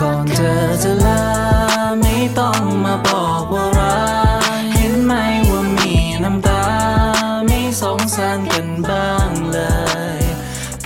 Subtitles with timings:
[0.00, 1.22] ก่อนเธอจะลา
[2.00, 3.96] ไม่ต้องมาบอกว่ารั
[4.40, 5.12] กเห็นไหม
[5.50, 6.62] ว่ามีน้ำตา
[7.46, 9.58] ไม่สงสารกันบ้างเล
[10.18, 10.20] ย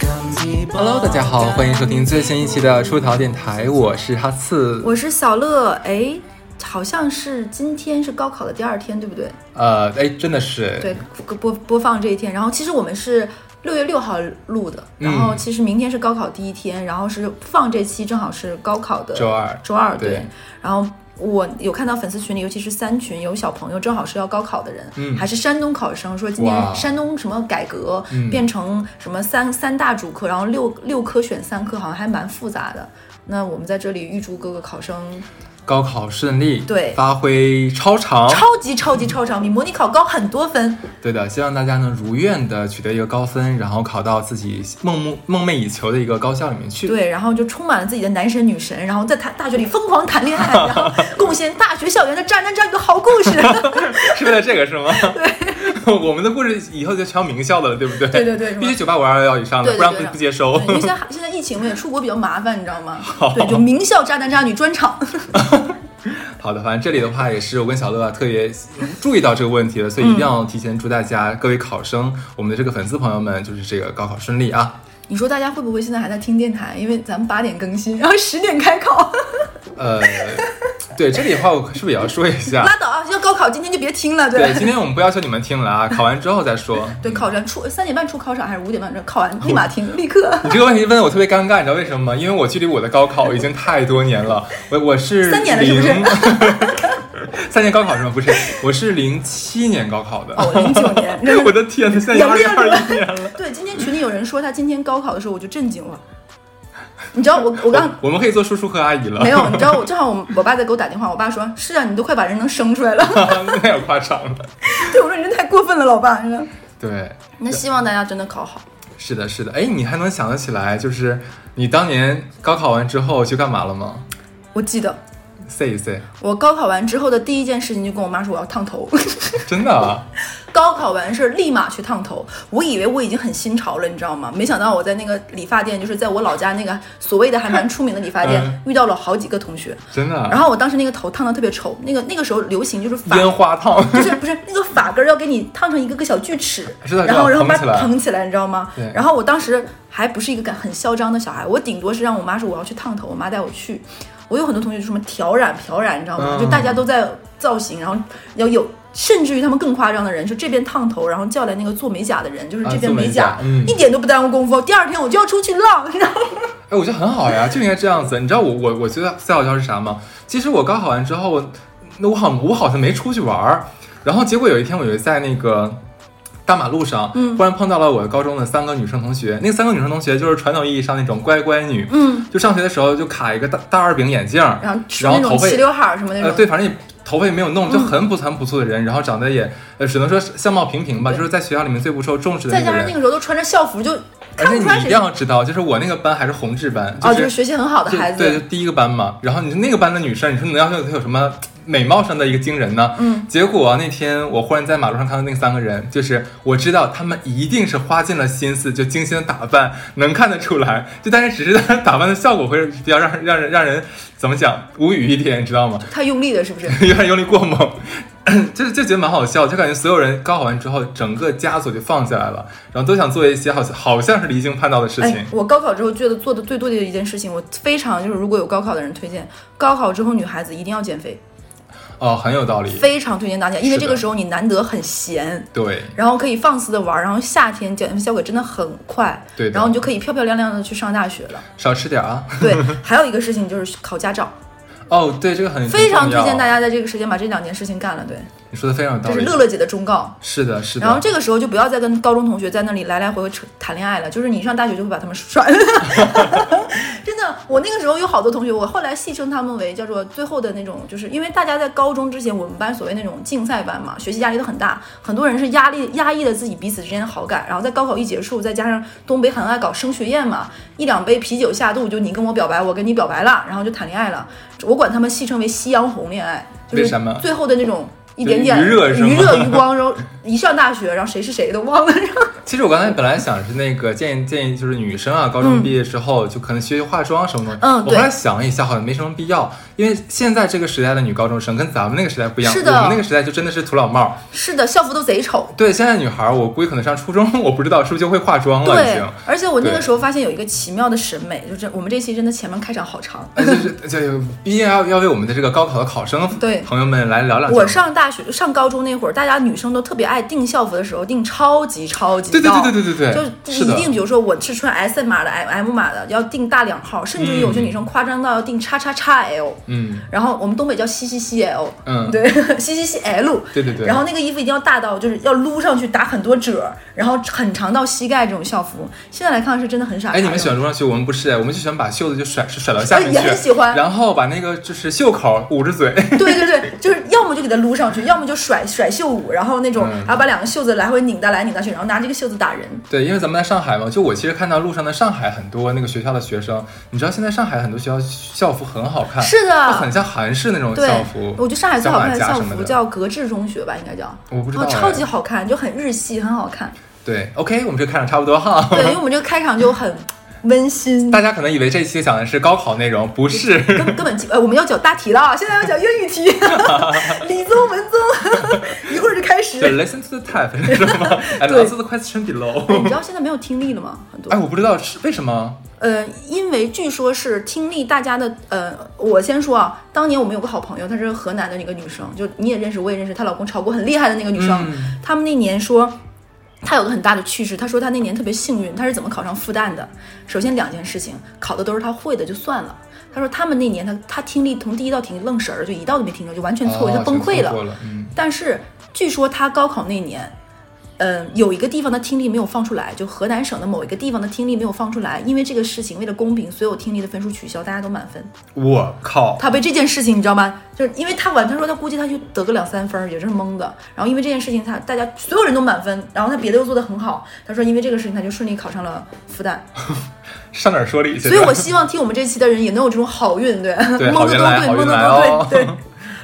[0.00, 4.82] คำที่บอก Hello，大家好，欢迎收听最新一期的出逃电台，我是哈刺。
[4.84, 6.18] 我是小乐，哎，
[6.62, 9.30] 好像是今天是高考的第二天，对不对？
[9.54, 10.94] 呃，哎，真的是，对，
[11.40, 12.32] 播播放这一天。
[12.32, 13.26] 然后其实我们是
[13.63, 14.17] 六月六号
[14.47, 20.25] 录的，然后其实明天是高考第一天，然后是放这期正好是高考的周二周二对
[20.61, 32.89] 然后我有看到粉丝群里，尤其是三群有小朋友，正好是要高考的人，嗯还是山东考生，说今哇年山东什么改革、嗯变成什么三三大主科，然后六六科选三科，好像还蛮复杂的。
[33.27, 34.95] 那我们在这里预祝各个考生
[35.65, 38.27] 高考顺利，对发挥超常。
[38.29, 40.77] 超级超级超常，比模拟考高很多分。
[41.01, 46.87] 对的，希望大家能如愿的取得一个高分，然后考到自己梦梦梦寐以求的一个高校里面去。
[46.87, 53.31] 对，然后就充满了自己的男神女神，然后在谈大学里疯狂谈恋爱， 然后贡献大学校园的渣男渣女的好故事。
[54.17, 54.91] 是为了这个是吗？
[55.13, 58.07] 对， 我们的故事以后就全名校的了，对不对？
[58.07, 60.59] 对对对 必须九八五二幺幺以上的，不然对不不接收，。
[60.67, 62.99] 因为现在现在疫情嘛，也出国比较麻烦，你知道吗？
[63.35, 64.99] 对，就名校渣男渣女专场。
[66.41, 68.51] 好的，反正这里的话也是我跟小乐啊特别
[68.99, 74.81] 注意到这个问题了，所以一定要提前祝大家、各位考生，我们的这个粉丝朋友们，就是这个高考顺利啊！
[75.09, 76.75] 你说大家会不会现在还在听电台？
[76.75, 79.11] 因为咱们八点更新，然后十点开考。
[79.77, 80.01] 呃，
[81.01, 82.63] 对，这里的话我是不是也要说一下？
[82.63, 83.03] 拉倒啊！
[83.11, 84.53] 要高考今天就别听了，对，对。
[84.53, 86.87] 今天我们不要求你们听了啊，考完之后再说。
[87.01, 90.31] 对，考完出三点半出考场还是五点半考完立马听， 立刻。
[90.43, 92.15] 你这个问题问的我特别尴尬，你知道为什么吗？
[92.15, 95.87] 因为我距离我的高考已经太多年了，我我是三年了是不是
[97.49, 98.11] 三年高考是吗？
[98.13, 98.31] 不是，
[98.63, 100.35] 我是零七年高考的。
[100.35, 103.29] 哦，零九年，我的天呐，现在已经二零二一年了。
[103.35, 105.99] 对，今天群里有人说他今天高考的时候，我就震惊了。
[107.13, 109.21] 你知道我 我刚我们可以做叔叔和阿姨了。
[109.21, 113.07] 没有，你知道我 正好我我爸在给我打电话，我爸说是啊，你都快把人能生出来了。
[113.63, 114.35] 那有夸张了。
[114.91, 116.15] 对我说你这太过分了，老爸。
[116.21, 116.43] 真的
[116.79, 118.61] 对，那希望大家真的考好。
[118.97, 119.51] 是的，是的。
[119.51, 121.19] 哎，你还能想得起来，就是
[121.55, 123.95] 你当年高考完之后去干嘛了吗
[124.53, 124.95] 我记得
[125.51, 128.87] ？say 一 say，我高考完之后的第一件事情就跟我妈说我要烫头。
[129.45, 130.03] 真的啊？
[130.53, 134.29] 高考完事儿立马去烫头，我以为我已经很新潮了，你知道吗？
[134.35, 139.77] 没想到我在那个理发店，就是在我老家那个所谓的还蛮出名的理发店，嗯遇到了好几个同学。
[139.93, 140.27] 真的啊？
[140.29, 146.67] 然后我当时那个头烫的特别丑，那个那个时候流行就是发烟花烫， 就是不是那个发根儿要给你烫成一个个小锯齿，
[147.07, 148.69] 然后然后把它知道蓬起来，你知道吗？
[148.93, 153.81] 然后我当时还不是一个敢很嚣张的小孩，我顶多是让我妈说我要去烫头，我妈带我去。
[154.31, 156.25] 我有很多同学就什么挑染漂染，你知道吗？
[156.31, 157.05] 嗯就大家都在
[157.37, 157.95] 造型，然后
[158.35, 158.65] 要有。
[158.93, 164.61] 甚至于他们更夸张的人，就这边烫头，然后叫来那个做美甲的人，就是这边啊美甲甲，嗯一点都不耽误功夫。
[164.63, 166.41] 第二天我就要出去浪，你知道吗？
[166.69, 168.19] 哎，我觉得很好呀，就应该这样子。
[168.19, 169.95] 你知道我我我觉得最好笑是啥吗？
[170.27, 171.41] 其实我高考完之后，
[171.99, 173.65] 那我好我好像没出去玩儿，
[174.03, 175.73] 然后结果有一天我就在那个。
[176.45, 177.35] 大马路上，嗯。
[177.37, 179.39] 忽然碰到了我高中的三个女生同学。
[179.41, 192.61] 那三个女生同学就是传统意义上那种乖乖女，嗯，就上学的时候就卡一个大大二饼眼镜，然后然后头发齐刘海什么那呃，种，对，反正也头发也没有弄，就很朴很朴素的人，然后长得也呃，只能说相貌平平吧，就是在学校里面最不受重视的再。
[192.61, 193.91] 加上那个时候都穿着校服，就
[194.37, 199.15] 而且你一定要知道，就是我那个班还是红志班，哦，是就是学习很好的孩子，对，就第一个班嘛。
[199.21, 201.31] 然后你说那个班的女生，你说能要求她有什么
[201.65, 202.95] 美貌上的一个惊人呢？
[202.99, 210.85] 嗯，结果那天我忽然在马路上看到那三个人，就是我知道他们一定是花尽了心思，就精心的打扮，能看得出来。
[211.01, 213.83] 就但是只是他打扮的效果会比较让让人让人
[214.17, 215.79] 怎么讲无语一点，你知道吗？
[215.91, 216.67] 太用力了，是不是？
[216.87, 217.71] 有点用力过猛。
[218.53, 225.11] 就就觉得蛮好笑，就感觉所有人高考完之后，整个枷锁就放下来了，然后都想做一些好像好像是离经叛道的事情。
[225.15, 231.19] 哎，我高考之后觉得做的最多的一件事情，我非常就是如果有高考的人推荐，高考之后女孩子一定要减肥，
[232.01, 232.71] 哦，很有道理。
[232.71, 235.45] 非常推荐大家，因为这个时候你难得很闲。
[235.53, 241.39] 对然后可以放肆的玩，然后夏天减肥效果真的很快，对然后你就可以漂漂亮亮的去上大学了。
[241.57, 242.23] 少吃点啊。
[242.39, 244.33] 对， 还有一个事情就是考驾照，
[244.87, 246.47] 哦，对，这个很非常推荐大。
[246.47, 248.03] 家在这个时间把这两件事情干了。
[248.03, 248.17] 对，
[248.51, 249.15] 你说的非常有道理。
[249.15, 250.13] 这是乐乐姐的忠告。
[250.21, 250.85] 是的，是的。
[250.85, 255.57] 然后这个时候就不要再跟高中同学在那里来来回回扯谈恋爱了，就是你上大学就会把他们甩了。
[257.03, 274.27] 真的，我那个时候有好多同学，我后来戏称他们为叫做最后的那种，就是因为大家在高中之前，我们班所谓那种竞赛班嘛，学习压力都很大，很多人是压力压抑了自己彼此之间的好感，然后在高考一结束，再加上东北很爱搞升学宴嘛，一两杯啤酒下肚，就你跟我表白，我跟你表白了，然后就谈恋爱了。
[274.63, 279.93] 我管他们戏称为夕阳红恋爱，就是为什么最后的那种一点点余热是余热余光，然后
[280.23, 281.93] 一上大学，然后谁是谁都忘了。
[282.43, 287.57] 其实我刚才本来想是那个建议建议，就是女生啊，高中毕业之后、就可能学学化妆什么的。
[287.61, 292.51] 嗯我后来想了一下，好像没什么必要，因为现在这个时代的女高中生跟咱们那个时代不一样。
[292.51, 294.17] 是的我们那个时代就真的是土老帽。
[294.31, 295.47] 是的，校服都贼丑。
[295.55, 303.29] 对，现在女孩儿，我估计可能上初中，我不知道是不是就会化妆了已对经。，而且我那个时候发现有一个奇妙的审美，就是我们这期真的前面开场好长。
[303.35, 307.57] 哎，就是就毕竟要要为我们的这个高考的考生对朋友们来聊两句。
[307.57, 319.99] 我上大学、上高中那会儿，大家女生都特别爱订校服的时候订超级超级对对对对对对对，就是一定，比如说我是穿 S 码的、M M 码的，要订大两号，甚至于有些女生夸张到要订叉叉叉 L，嗯。
[320.09, 323.85] 然后我们东北叫西西西 L，嗯，对， 西西西 L，对对对。
[323.85, 330.11] 然后那个衣服一定要大到就是要撸上去打很多褶，然后很长到膝盖这种校服，现在来看是真的很傻。
[330.11, 335.93] 哎，你们喜欢撸上去，我们不是，我们就喜欢把袖子就甩甩到下面去，哎也很喜欢然后把那个就是袖口捂着嘴。
[336.17, 342.61] 对对对，就是要么就给它撸上去，要么就甩甩袖舞，然后那种，嗯然后把两个袖子来回拧搭来拧搭去，然后拿这个袖子打人。
[342.89, 351.35] 对，因为咱们在上海嘛，就我其实看到路上的上海很多那个学校的学生，你知道现在上海很多学校校服很好看，是的就很像韩式那种校服。
[351.37, 356.71] 我觉得上海最好看的校服叫格致中学吧，应该叫，我不知道、超级好看，就很日系，很好看。
[357.03, 358.67] 对，OK，我们这个开场差不多哈。
[358.69, 359.91] 对，因为我们这个开场就很
[360.43, 363.59] 温馨，大家可能以为这一期讲的是高考内容，不是。
[363.61, 366.23] 根根本记呃，我们要讲大题了，现在要讲英语题，
[367.27, 368.61] 理综文综，
[368.93, 369.59] 一会儿就开始。
[369.77, 371.07] listen to the type，你知道吗
[371.39, 372.65] ？And 对 answer the question below。
[372.81, 373.99] 你知道现在没有听力了吗？
[374.11, 375.55] 很多哎，我不知道是为什么。
[375.79, 385.91] 呃，因为据说是听力，大家的呃，我先说啊，当年我们有个好朋友，她是河南的那个女生，就你也认识，我也认识，她老公炒股很厉害的那个女生，嗯他们那年说。
[386.61, 389.87] 她有个很大的趣事，他说他那年特别幸运，他是怎么考上复旦的？
[390.27, 392.75] 首先两件事情，考的都是他会的就算了。
[393.13, 397.75] 他说他们那年他他听力从第一道题愣神儿，就一道都没听着，就完全错位，哦她崩溃了。
[398.15, 398.59] 但是
[398.93, 400.31] 据说他高考那年，
[401.03, 408.23] 嗯，有一个地方的听力没有放出来，就河南省的某一个地方的听力没有放出来，因为这个事情，为了公平，所有听力的分数取消，大家都满分。
[408.53, 410.61] 我靠，他被这件事情，你知道吗？
[410.75, 413.65] 就是因为他晚，他说他估计他就得个两三分儿，也是懵的。
[413.95, 417.25] 然后因为这件事情他，大家所有人都满分，然后他别的又做得很好。
[417.47, 419.57] 他说因为这个事情，他就顺利考上了复旦。
[420.51, 421.29] 上哪儿说理去？
[421.29, 425.73] 所以我希望听我们这期的人也能有这种好运，对，对蒙的都对，蒙的都对，对，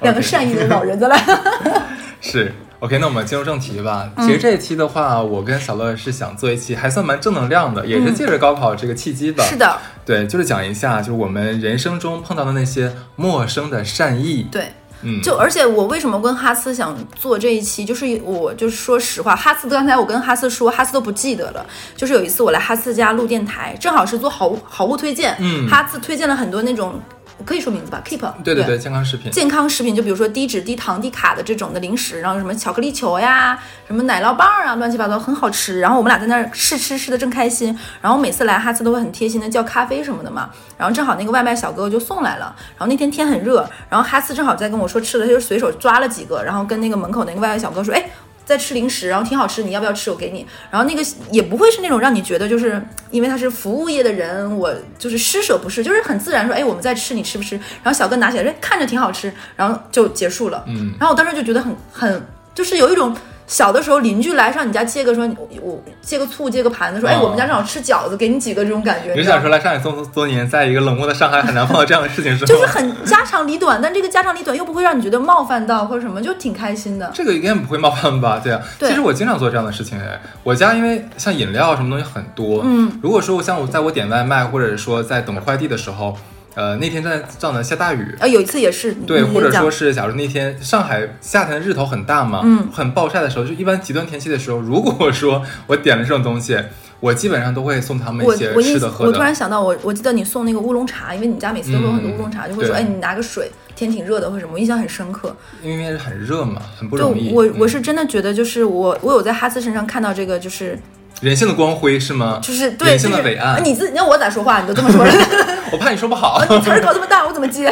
[0.03, 1.19] 两个善意的老人再来。
[2.21, 4.09] 是 OK，那我们进入正题吧。
[4.15, 9.43] 嗯其实这一期的话，我跟小乐是想做一期还算蛮正能量的，也是借着高考这个契机的。
[9.43, 14.47] 嗯是的，对，就是讲一下，就是我们人生中碰到的那些陌生的善意。
[14.51, 14.65] 对。
[15.03, 21.63] 嗯，就而且我为什么跟哈斯想做这一期，就是我就是说实话，哈斯刚才我跟哈斯说，哈斯都不记得了。
[21.95, 26.99] 就是有一次我来哈斯家录电台，正好是做好好物推荐，嗯哈斯推荐了很多那种
[27.45, 29.31] 可以说名字吧，Keep，对对对对，健康食品。
[29.31, 35.79] 健康食品，就比如说低脂、低糖、低卡的这种的零食，然后什么巧克力球呀、什么奶酪棒啊，乱七八糟，很好吃。
[35.79, 37.77] 然后我们俩在那儿试吃，吃的正开心。
[38.01, 40.49] 然后每次来哈斯都会很贴心的叫咖啡什么的嘛。
[40.77, 42.55] 然后正好那个外卖小哥哥就送来了。
[42.71, 48.03] 然后那天天很热，然后哈斯正好在跟我说吃的，他就随手抓了几个，然后跟那个门口那个外卖小哥说，哎。
[48.47, 50.09] 在吃零食，然后挺好吃，你要不要吃？
[50.09, 50.47] 我给你。
[50.71, 57.55] 然后那个也不会是那种让你觉得就是因为他是服务业的人，我就是施舍不是，就是很自然说，哎，我们在吃，你吃不吃？
[57.83, 60.63] 然后小哥拿起来，哎，看着挺好吃，然后就结束了。
[60.67, 63.13] 嗯，然后我当时就觉得很很，就是有一种
[63.47, 69.13] 小的时候邻居来上你家借个说，我我借个醋，借个盘子，说，哎，哦我们家正好吃饺子，给你几个这种感觉。
[69.13, 72.47] 你想说来上海这么多年，在一个冷漠的上海很难碰到这样的事情是吗？
[72.47, 77.09] 就是很家长里短，但这个家长里短又不会让你觉得冒犯到或者什么，就挺开心的。
[77.13, 78.39] 这个应该不会冒犯吧？
[78.43, 80.19] 对啊，对其实我经常做这样的事情哎。
[80.43, 86.17] 我家因为像饮料什么东西很多，嗯，如果说我像我在我点外卖或者说在等快递的时候，
[86.57, 96.57] 呃，那天在藏南下大雨，呃，有一次也是，对，或者说是假如那天上海夏天的日头很大嘛，嗯，很暴晒的时候，就一般极端天气的时候，如果说我点了这种东西，
[96.99, 99.35] 我基本上都会送他们一些吃的喝的我突然。
[99.35, 105.35] 想到，我我记得你送那个乌龙茶，因为你们家每次都会有很多嗯乌龙茶，就会说，对哎，你拿个水，天挺热的或者什么，我印象很深刻。
[105.61, 107.31] 因为很热嘛，很不就容易。
[107.31, 110.79] 我嗯我是真的觉得，就是我我有在哈斯身上看到这个，就是
[111.21, 112.39] 人性的光辉是吗？
[112.41, 115.11] 就是对，人性就是的伟岸啊你自你让我咋说话，你都这么说了，
[115.71, 116.41] 我怕你说不好。
[116.49, 117.71] 你词儿搞这么大，我怎么接？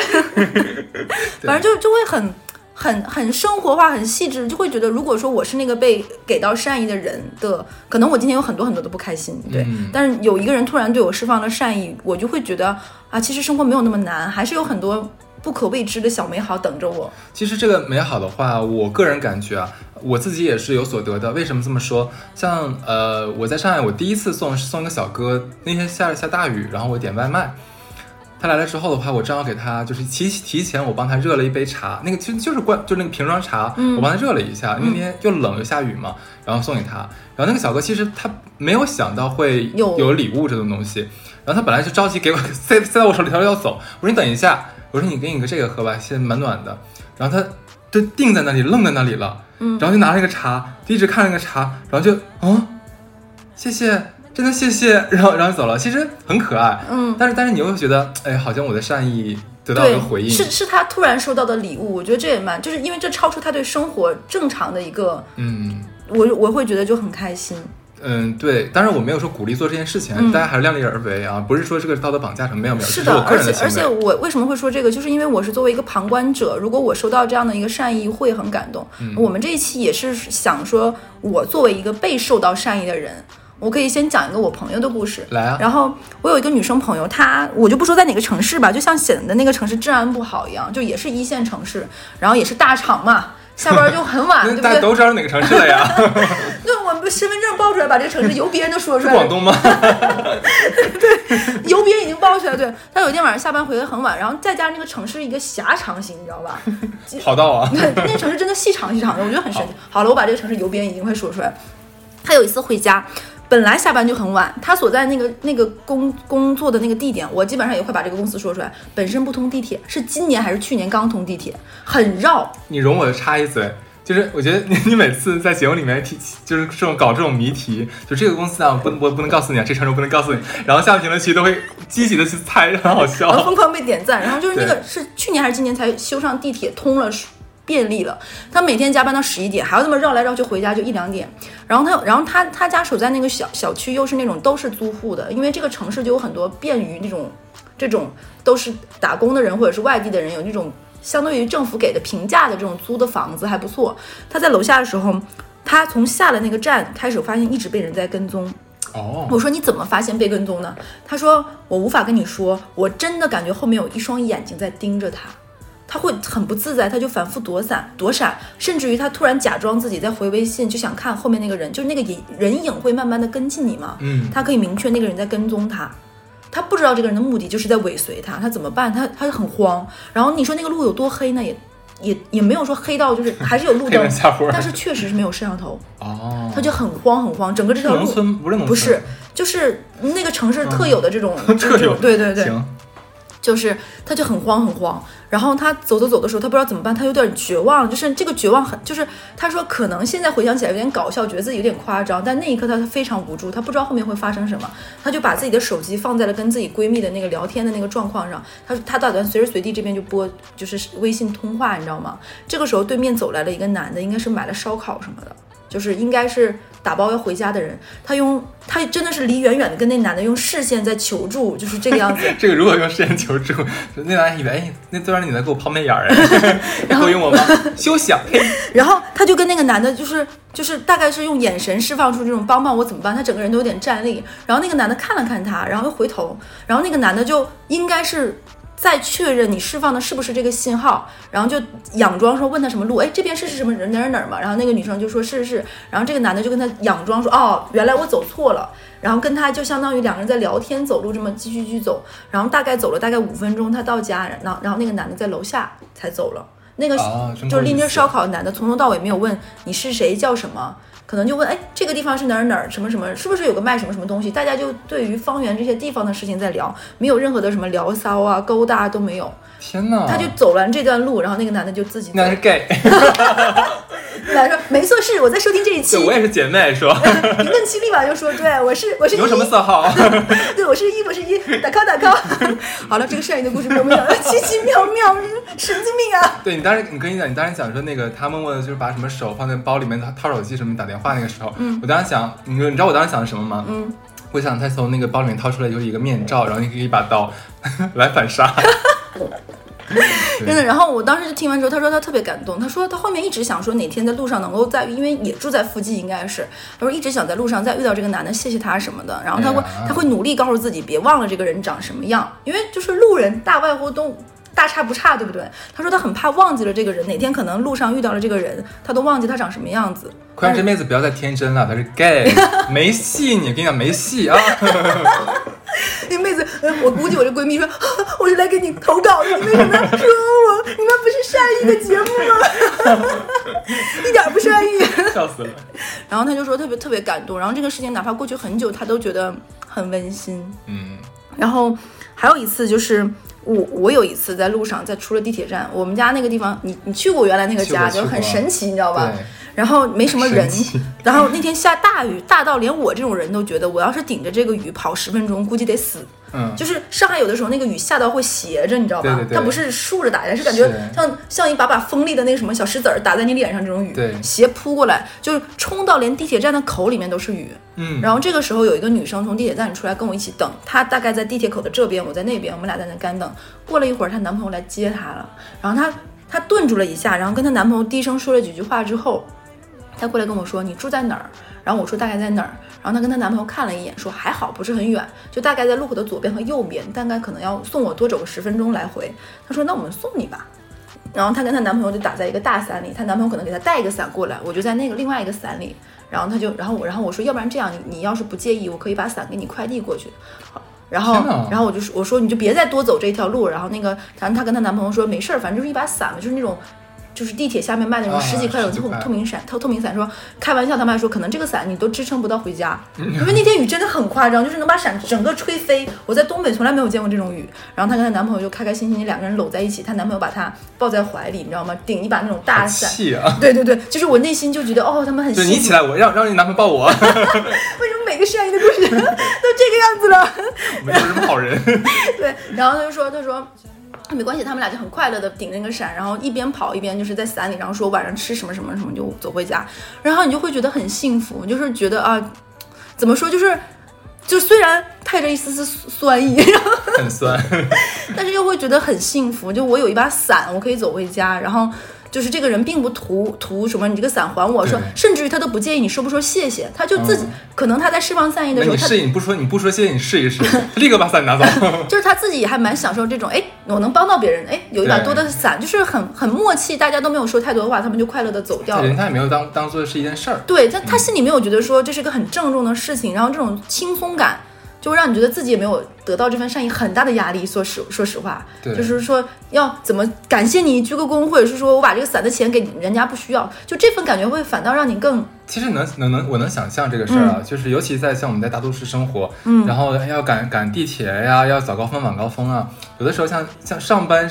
[1.44, 2.34] 反正就就会很
[2.74, 9.62] 很很生活化、很细致，就会觉得，如果说我是那个被给到善意的人的，可能我今天有很多很多的不开心，对。
[9.64, 12.76] 嗯但是有一个人突然对我释放了善意，我就会觉得
[13.10, 15.10] 啊，其实生活没有那么难，还是有很多
[15.42, 17.12] 不可未知的小美好等着我。
[17.34, 19.70] 其实这个美好的话，我个人感觉啊，
[20.06, 21.32] 我自己也是有所得的。
[21.32, 22.12] 为什么这么说？
[22.36, 27.54] 像呃，我在上海，我第一次送送一个小哥，那天下着下大雨，然后我点外卖，
[28.40, 33.96] 他来了之后的话，我正好给他就是提提前我帮他热了一杯茶，那个其实就是罐就那个瓶装茶，嗯。
[33.96, 36.98] 我帮他热了一下，因为那天又冷又下雨嘛，然后送给他。
[37.36, 39.98] 然后那个小哥其实他没有想到会有。
[39.98, 41.02] 有礼物这种东西，
[41.44, 46.78] 然后他本来就着急给我 塞塞到我手里，他说要走，我说你等一下，我说你给你个这个喝吧，现在蛮暖的。
[47.18, 47.46] 然后他
[47.92, 49.78] 就定在那里，愣在那里了，嗯。
[49.80, 52.68] 然后就拿了一个茶，就一直看那个茶，然后就啊，
[53.56, 54.02] 谢谢，
[54.34, 65.84] 真的谢谢， 然后然后走了，其实很可爱，嗯，但是但是你又会觉得，哎，好像我的善意得到了一个回，应，是是他突然收到的礼物，我觉得这也蛮，就是因为这超出他对生活正常的一个，嗯。
[66.08, 67.58] 我我会觉得就很开心。
[68.06, 73.70] 嗯，对，当然我没有说鼓励做这件事情，嗯大家还是量力而为啊，不是说这个道德绑架什么没有没有，是的，而且而。
[73.70, 78.88] 且我为什么会说这个，就是因为我是作为一个旁观者，如果我收到这样的一个善意，会很感动。
[79.00, 83.12] 嗯我们这一期也是想说，我作为一个被受到善意的人，
[83.60, 85.26] 我可以先讲一个我朋友的故事。
[85.32, 91.88] 来啊，然后我有一个女生朋友，她我就不说在哪个城市吧，就像显得那个城市治安不好一样，就也是一线城市，
[92.20, 94.62] 然后也是大厂嘛，下班就很晚， 那对不对？
[94.62, 95.88] 大家都知道是哪个城市了呀？
[96.66, 99.56] 那，我们身份证报出来，把这个城市由别人都说出来了，广东吗？
[101.66, 106.60] 邮编已经报出来，对他有一天晚上下班回来很晚，然后再加上那个城市一个狭长型，你知道吧？
[107.24, 109.74] 跑道啊，对，那个城市真的细长细长的，我觉得很神奇。
[109.90, 111.54] 好了，我把这个城市邮编已经快说出来了。
[112.24, 113.06] 他有一次回家，
[113.48, 122.52] 本来下班就很晚，他所在那个那个工工作的那个地点，我基本上也会把这个公司说出来，本身不通地铁，是今年还是去年刚通地铁，很绕。
[122.68, 123.72] 你容我插一嘴。
[124.04, 133.44] 就是我觉得你 你每次在节目里面提，就是这种搞这种谜题，就这个公司啊，我不我不能告诉你啊，这城市我不能告诉你，然后下面评论区都会积极的去猜，很好 然后笑。
[133.44, 137.10] 疯狂被点赞，然后就是那个是去年还是今年才修上地铁通了。
[137.66, 138.18] 便利了，
[138.52, 141.28] 他每天加班到十一点，还要这么绕来绕去回家就一两点。
[141.68, 147.30] 然后他，然后他他家守在那个小小区，又是那种都是租户的，因为这个城市就有很多便于那种
[147.78, 148.12] 这种
[148.44, 153.96] 都是打工的人或者是外地的人，有那种相对于政府给的平价的这种租的房子还不错。
[154.30, 155.20] 他在楼下的时候，
[155.64, 158.54] 他从下了那个站开始，发现一直被人在跟踪。
[158.94, 160.74] 哦，我说你怎么发现被跟踪呢？
[161.06, 165.30] 他说我无法跟你说，我真的感觉后面有一双眼睛在盯着他，
[165.88, 175.90] 他会很不自在，他就反复躲闪躲闪，甚至于他突然假装自己在回微信，就想看后面那个人，就是那个影人影会慢慢的跟进你嘛，嗯，他可以明确那个人在跟踪他。
[176.52, 178.94] 他不知道这个人的目的就是在尾随他，他怎么办？
[178.94, 179.86] 他他很慌。
[180.14, 181.44] 然后你说那个路有多黑呢？
[181.44, 181.56] 也
[182.02, 184.10] 也也没有说黑到就是还是有路灯
[184.52, 187.56] 但是确实是没有摄像头，哦，他就很慌很慌。
[187.56, 189.02] 整个这条路农村不是
[189.34, 192.66] 就是那个城市特有的这种，嗯这种对对对，行，
[193.46, 204.68] 就是他就很慌很慌，然后他走走走的时候，他不知道怎么办，他有点绝望，就是这个绝望很，就是他说可能现在回想起来有点搞笑，觉得自己有点夸张，但那一刻他非常无助，他不知道后面会发生什么，
[205.04, 212.18] 他就把自己的手机放在了跟自己闺蜜的那个聊天的那个状况上，他他打算随时随地这边就拨就是微信通话，你知道吗？
[212.48, 215.36] 这个时候对面走来了一个男的，应该是买了烧烤什么的。
[215.68, 222.24] 就是应该是打包要回家的人，他用他真的是离远远的跟那男的用视线在求助，就是这个样子。
[222.38, 223.54] 这个如果用视线求助，
[223.96, 227.38] 那男人以为哎，那对面女的给我抛媚眼儿哎， 你回应我吗？
[227.76, 228.20] 休想！
[228.74, 234.24] 然后他就跟那个男的，就是就是大概是用眼神释放出这种帮帮我怎么办，他整个人都有点站立。
[234.46, 238.40] 然后那个男的看了看他，然后又回头，然后那个男的就应该是。
[238.76, 241.58] 再确认你释放的是不是这个信号，然后就
[241.94, 244.40] 佯装说问他什么路，哎，这边是是什么人哪儿哪儿嘛？
[244.40, 248.70] 然后那个女生就说是是是，然后这个男的就跟他佯装说哦，原来我走错了，
[249.02, 260.76] 然后跟他就相当于两个人在聊天走路这么继续继续走，然后大概走了大概五分钟，他到家，然后然后那个男的在楼下才走了，那个啊就是拎着烧烤的男的从头到尾没有问你是谁叫什么。
[261.16, 264.30] 可能就问，哎，这个地方是哪儿哪儿什么什么，是不是有个卖什么什么东西？
[264.30, 269.34] 大家就对于方圆这些地方的事情在聊，没有任何的什么聊骚啊、勾搭都没有。
[269.58, 270.06] 天哪！
[270.06, 272.68] 他就走完这段路，然后那个男的就自己走那是 gay，
[274.34, 279.92] 来说，没错，是我在收听这一期对，我也是姐妹说，评论区立马就说，对我是我是 有什么，色号？
[280.56, 282.18] 对我是一，我是一，打 call 打 call。
[282.90, 285.16] 好了，这个善意的故事被我们讲的奇奇妙妙，
[285.58, 286.42] 神经病啊！
[286.44, 293.66] 对你当时，你跟你讲，你当时讲说那个他默默的就是把什么手放在包里面掏掏手机什么打电话那个时候，嗯，我当时想，你你知道我当时想的什么吗？
[293.68, 293.94] 嗯，
[294.32, 297.32] 我想他从那个包里面掏出来就是一个面罩，然后你可以一把刀
[297.94, 298.54] 来反杀。
[300.46, 300.64] 真的。
[300.64, 306.48] 然后我当时就听完之后，他说他特别感动，他说他后面一直想说哪天在路上能够在，因为也住在附近，应该是
[306.80, 309.22] 他说一直想在路上再遇到这个男的，谢谢他什么的。
[309.26, 314.18] 然后他会、哎他会努力告诉自己别忘了这个人长什么样，因为就是路人大外乎都。
[314.56, 315.44] 大差不差，对不对？
[315.76, 320.10] 他说他很怕忘记了这个人，哪天可能路上遇到了这个人，他都忘记他长什么样子。
[320.34, 322.34] 快让这妹子不要再天真了，她是 gay，
[322.72, 324.38] 没戏，你跟你讲没戏啊。
[326.10, 327.74] 那妹子，呃我估计我这闺蜜说，啊
[328.20, 330.64] 我是来给你投稿的，你为什么要说我？
[330.66, 333.16] 你们不是善意的节目吗？
[334.08, 334.80] 一点不善意。
[335.14, 335.50] 笑死了。
[336.10, 339.34] 然后她就说特别特别感动，然后这个事情哪怕过去很久，她都觉得
[339.68, 340.44] 很温馨。
[340.68, 340.98] 嗯，
[341.38, 341.78] 然后
[342.14, 343.08] 还有一次就是
[343.44, 349.26] 我我有一次在路上，在出了地铁站，我们家那个地方，你你去过原来那个家，就很神奇，你知道吧对？
[349.56, 350.48] 然后没什么人，
[351.04, 356.06] 然后那天下大雨，大到连我这种人都觉得，我要是顶着这个雨跑十分钟，估计得死。
[356.38, 359.16] 嗯，就是上海有的时候那个雨下到会斜着，你知道吧？
[359.16, 367.52] 对对对它不是竖着打下来，是感觉像像一把把锋利的那个什么小石子儿打在你脸上这种雨，斜扑过来，就是冲到连地铁站的口里面都是雨。
[367.76, 373.32] 嗯，然后这个时候有一个女生从地铁站里出来跟我一起等，她大概在地铁口的这边，我在那边，我们俩在那干等。
[373.66, 375.30] 过了一会儿，她男朋友来接她了，
[375.62, 375.94] 然后她
[376.28, 379.26] 她顿住了一下，然后跟她男朋友低声说了几句话之后，
[379.98, 381.30] 她过来跟我说：“你住在哪儿？”
[381.64, 382.52] 然后我说大概在哪儿，
[382.84, 389.14] 然后她跟她男朋友看了一眼，说还好不是很远，就大概在路口的左边和右边，大概可能要送我多走个十分钟来回。
[389.48, 390.48] 她说那我们送你吧。
[391.14, 395.76] 然后她跟她男朋友就打在一个大伞里，她男朋友可能给她带一个伞过来，我就在那个另外一个伞里。
[396.10, 400.10] 然后她就，然后我，然后我说，要不然这样，你你要是不介意，我可以把伞给你快递过去。
[400.52, 401.16] 好然后，
[401.50, 403.48] 然后我就说，我说你就别再多走这一条路。
[403.48, 406.56] 然后那个，反正她跟她男朋友说没事儿，反正就是一把伞嘛，就是那种。
[407.16, 410.08] 就是地铁下面卖那种啊十几块那种透透明伞，透透明伞说
[410.40, 415.88] 开玩笑，他们还说可能这个伞你都支撑不到回家，因为那天雨真的很夸张，就是能把伞整个吹飞。
[416.06, 417.50] 我在东北从来没有见过这种雨。
[417.74, 421.74] 然后她跟她男朋友就开开心心，两个人搂在一起，她男朋友把她抱在怀里，你知道吗？
[421.86, 422.90] 顶一把那种大伞。
[422.90, 423.38] 气啊！
[423.40, 430.34] 对对对，就是我内心就觉得哦，他们很你起来，我让让你男朋友抱我， 为什么每个善意的故事都这个样子了？
[430.84, 431.58] 没有什么好人。
[432.18, 433.48] 对，然后他就说，他说。
[434.12, 439.66] 没关系，他们俩就很快乐的顶着那个伞，然后一边跑一边就是在伞里，然后说晚上吃什么什么什么就走回家，
[440.04, 442.32] 然后你就会觉得很幸福，就是觉得啊，
[442.96, 443.58] 怎么说就是，
[444.28, 447.42] 就虽然带着一丝丝酸意，然后很酸，
[448.16, 449.52] 但是又会觉得很幸福。
[449.52, 451.70] 就我有一把伞，我可以走回家，然后
[452.16, 460.44] 就是这个人并不图图什么，你这个伞还我说，甚至于他都不介意你说不说谢谢，他就自己、嗯可能他在释放善意的时候，他你试一，你不说你不说谢谢，你试一试，
[460.76, 461.44] 立刻把伞拿走。
[461.90, 468.84] 就是他自己也还蛮享受这种，哎，我能帮到别人，哎，有一把多的伞，就是很很默契，大家都没有说太多的话，他们就快乐的走掉了。
[468.86, 470.42] 人他也没有当当做是一件事儿。
[470.48, 474.40] 对，他他心里没有觉得说这是个很郑重的事情，然后这种轻松感
[474.86, 477.44] 就会让你觉得自己也没有得到这份善意很大的压力。
[477.44, 492.70] 说实说实话，对就是说要怎么感谢你鞠个躬，或者是说我把这个伞的钱给人家不需要，就这份感觉会反倒让你更其实能能能，我能想象这个事儿啊，就是尤其在像我们在大都市生活，嗯然后要赶赶地铁呀，要早高峰晚高峰啊，
[493.00, 494.30] 有的时候像像上班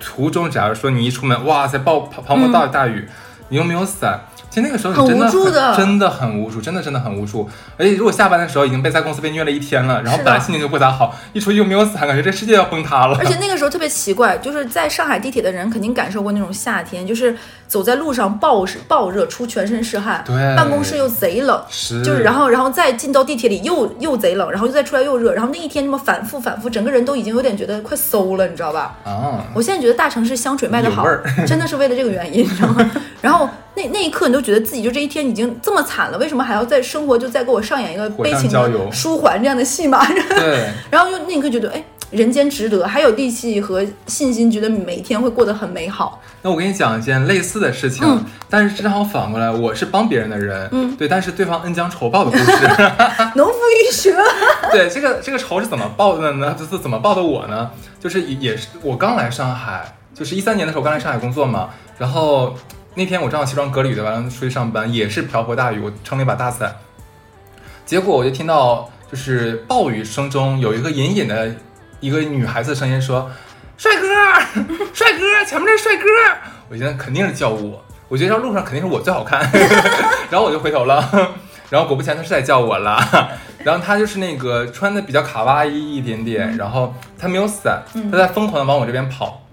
[0.00, 3.06] 途中，假如说你一出门，哇塞，暴滂滂沱大大雨，
[3.50, 4.18] 你又没有伞。
[4.50, 7.48] 其实那个时候你很真的无助的真的很无助，真的真的很无助。
[7.76, 13.16] 而且如果下班的时候已经被在公司被虐了一天了，然后本来心情就不咋好，一出去又没有伞，感觉这世界要崩塌了。
[13.18, 28.96] 而且那个时候特别奇怪，就是在上海地铁的人肯定感受过那种夏天，就是走在路上暴暴热，出全身是汗，对办公室又贼冷，是就是然后然后再进到地铁里又又贼冷，然后又再出来又热，然后那一天这么反复反复，整个人都已经有点觉得快馊了，你知道吧？
[29.04, 31.06] 啊，我现在觉得大城市香水卖得好
[31.46, 32.90] 真的是为了这个原因，你知道吗？
[33.20, 40.04] 然后那那一刻你都觉得自己就这一天已经这么惨了，为什么还要在生活就再给我上演一个悲情的舒缓这样的戏码？
[40.34, 46.20] 对，然后就那一刻觉得，哎，人间值得，还有力气和信心，觉得每一天会过得很美好。
[46.42, 52.44] 那我给你讲一件类似的事情，嗯但是正好反过来，我是帮别人的人，嗯对，但是对方恩将仇报的故事，
[53.36, 54.10] 农夫与蛇，
[54.72, 56.56] 对，这个这个仇是怎么报的呢？
[56.58, 57.70] 就是怎么报的我呢？
[58.00, 62.54] 就是也也是我刚来上海，就是一三年的时候刚来上海工作嘛，然后
[62.98, 66.74] 那天我正好西装革履的，完了出去上班，也是瓢泼大雨，我撑了一把大伞，
[67.86, 71.54] 结果我就听到就是暴雨声中有一个隐隐的
[72.00, 73.30] 一个女孩子的声音说
[73.78, 74.08] ：“帅哥，
[74.92, 76.02] 帅哥，前面这帅哥。”
[76.68, 79.48] 我觉得肯定是叫我，我觉得这路上肯定是我最好看，
[80.28, 81.08] 然后我就回头了，
[81.70, 82.98] 然后果不其然他是在叫我了，
[83.62, 87.80] 然后他就是那个穿的比较卡哇伊一点点，然后他没有伞，
[88.10, 89.44] 他在疯狂的往我这边跑。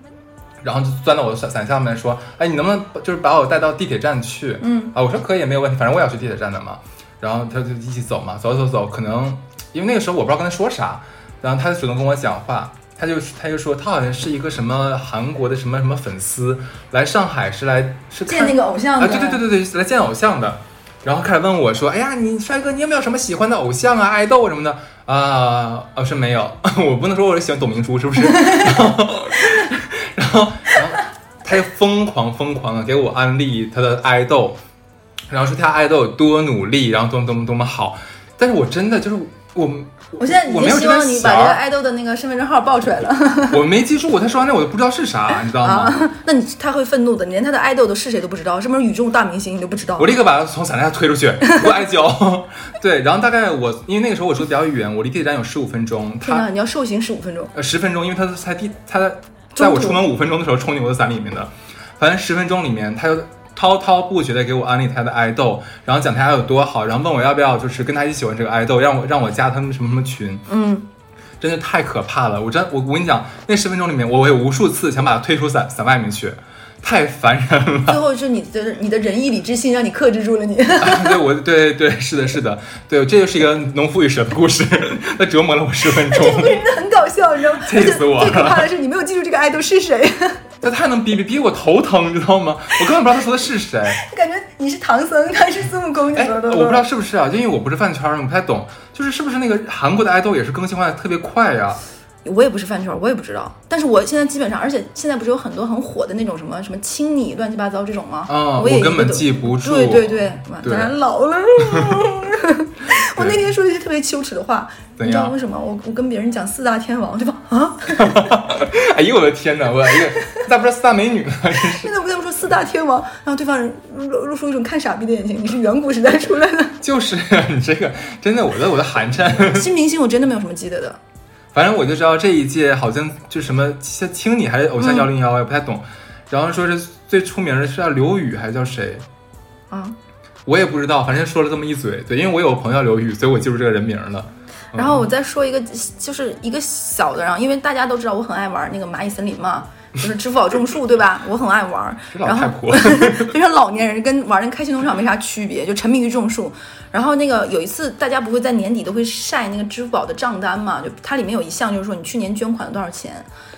[0.66, 6.80] 然后就钻到我的伞伞下面说：“哎，你能不能就是把我带到地铁站去？”嗯啊，我说可以，没有问题，反正我也要去地铁站的嘛。
[7.22, 9.38] 然后他就一起走嘛，走走走，可能
[9.74, 11.00] 因为那个时候我不知道跟他说啥，
[11.42, 16.58] 然后他就主动跟我讲话，他就他就说他好像是一个什么韩国的什么什么粉丝，
[16.92, 20.58] 来上海是来是看见那个偶像的，啊，对对对对对，来见偶像的。
[21.04, 24.76] 然后开始问我说：“哎呀，你帅哥，你有没有什么喜欢的偶像啊、爱豆什么的？”
[25.06, 26.50] 啊，我说没有，
[26.84, 28.24] 我不能说我是喜欢董明珠，是不是？
[28.24, 29.85] 然后，然
[30.36, 30.90] 后，然后
[31.44, 34.56] 他就疯狂疯狂的给我安利他的爱豆，
[35.30, 37.98] 然后说他爱豆有多努力，然后多么多么多么好。
[38.38, 39.18] 但是我真的就是
[39.54, 39.70] 我
[40.12, 43.16] 我现在已我没有经希望你把这个爱豆的那个身份证号报出来了
[43.54, 45.74] 我没记住，我他说完那我都不知道是啥，你知道吗？
[45.88, 46.12] 啊！
[46.26, 50.06] 那你他会愤怒的，你连他的爱豆都是谁都不知道，是不是宇宙大明星你都不知道我？
[50.06, 52.46] 立刻把他从伞下推出去，给我挨浇。
[52.82, 59.10] 对，然后大概我因为那个时候我住的比较远，我离地铁站有十五分钟，天哪，他你要受刑十五分钟，呃十分钟，因为他才地他
[59.56, 61.50] 在我出门五分钟的时候冲进我的伞里面的，
[61.98, 63.18] 反正十分钟里面他就。
[63.58, 70.82] 滔滔不绝的给我安利他的爱豆，然后讲他有多好，然后问我要不要就是跟他一起喜欢这个爱豆，让我让我加他们什么什么群，嗯，
[71.40, 72.42] 真的太可怕了！
[72.42, 76.30] 我真我我跟你讲，那十分钟里面，我有无数次想把他推出伞伞外面去，
[76.82, 77.84] 太烦人了。
[77.88, 80.56] 最后是你的你的仁义礼智信让你克制住了你。
[81.08, 84.66] 对，我对对是的，是的，对，这就是一个农夫与蛇的故事，
[85.18, 87.60] 他折磨了我十分钟， 真的很搞笑，你知道吗？
[87.70, 90.10] 气死我了最可怕的是，你没有记住这个爱豆是谁，
[90.60, 92.58] 他太能逼逼逼我头疼，你知道吗？
[92.82, 93.80] 我根本不知道他说的是谁。
[94.16, 96.50] 感觉你是唐僧，他是孙悟空，你哎，知道吗？
[96.56, 101.72] 我不知道是不是啊，因为我不是饭圈儿，我不太懂，就是是不是那个韩国的爱豆也是更新换代特别快呀、
[102.24, 103.54] 我也不是饭圈，我也不知道。
[103.70, 108.26] 但是我现在基本上，而且现在不是有很多很火的那种什么什么亲你乱七八糟这种吗？
[108.28, 111.38] 啊我根本记不住对对对，妈对当然老了。
[113.18, 114.68] 我那天说了一句特别羞耻的话，
[115.00, 115.58] 你知道为什么？
[115.58, 117.36] 我我跟别人讲四大天王，对吧？
[117.50, 117.76] 啊，
[118.98, 120.10] 哎呦我的天哪，我哎呀，
[120.48, 121.32] 咋不知道四大美女呢？
[121.44, 126.66] 真是现在我跟他们说四大天王，然后对方人露露出一种看傻逼的眼睛，你是远古时代出来的。
[126.82, 127.18] 就是
[127.50, 129.54] 你这个真的，我的我的寒碜。
[129.60, 130.94] 新明星我真的没有什么记得的。
[131.54, 135.82] 反正我就知道这一届好像就什么像青你还是偶像幺零幺，我也不太懂。
[136.30, 138.98] 然后说是最出名的是叫刘宇还是叫谁？
[139.70, 139.90] 啊，
[140.46, 142.04] 我也不知道，反正说了这么一嘴。
[142.08, 144.26] 对，因为我有个朋友叫刘宇，所以我记住这个人名了。
[144.74, 145.62] 然后我再说一个，
[145.98, 151.22] 就是一个小的，然后因为大家都知道我很爱玩那个蚂蚁森林嘛， 就是支付宝种树，对吧？
[151.30, 152.72] 我很爱玩，然后太婆
[153.32, 156.52] 非常老年人，跟玩那个开心农场没啥区别，就沉迷于种树。
[156.92, 160.82] 然后那个有一次，大家不会在年底都会晒那个支付宝的账单嘛？
[160.82, 163.14] 就它里面有一项就是说你去年捐款了多少钱。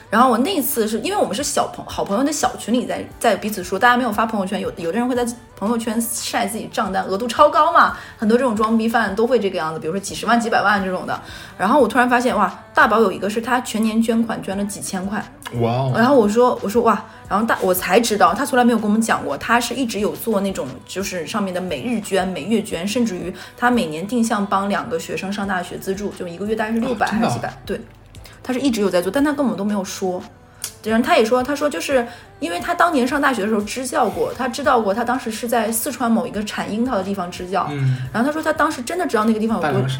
[0.10, 5.26] 然后我那次是因为我们是小朋好朋友的小群里在在彼此说，大家没有发朋友圈，有有的人会在
[5.58, 11.20] 朋友圈晒自己账单，额度超高嘛，很多这种装逼犯都会这个样子，比如说几十万、几百万这种的。
[11.58, 15.18] 然后我突然发现，哇，大宝有一个是他全年捐款捐了几千块，
[15.60, 27.82] 哇哦，然后我说我说哇，然后大我才知道他从来没有跟我们讲过，他是一直有做那种就是上面的每日捐、每月捐，甚至于他每年定向帮两个学生上大学资助，就一个月大概是六百还是几百，对，
[28.44, 30.22] 他是一直有在做，但他跟我们都没有说。
[30.90, 32.06] 然后他也说，他说就是
[32.40, 39.98] 因为他当年上大学的时候支教过，他知道过，他当时是在四川某一个产樱桃的地方支教，嗯，然后他说他当时真的知道那个地方有多大凉山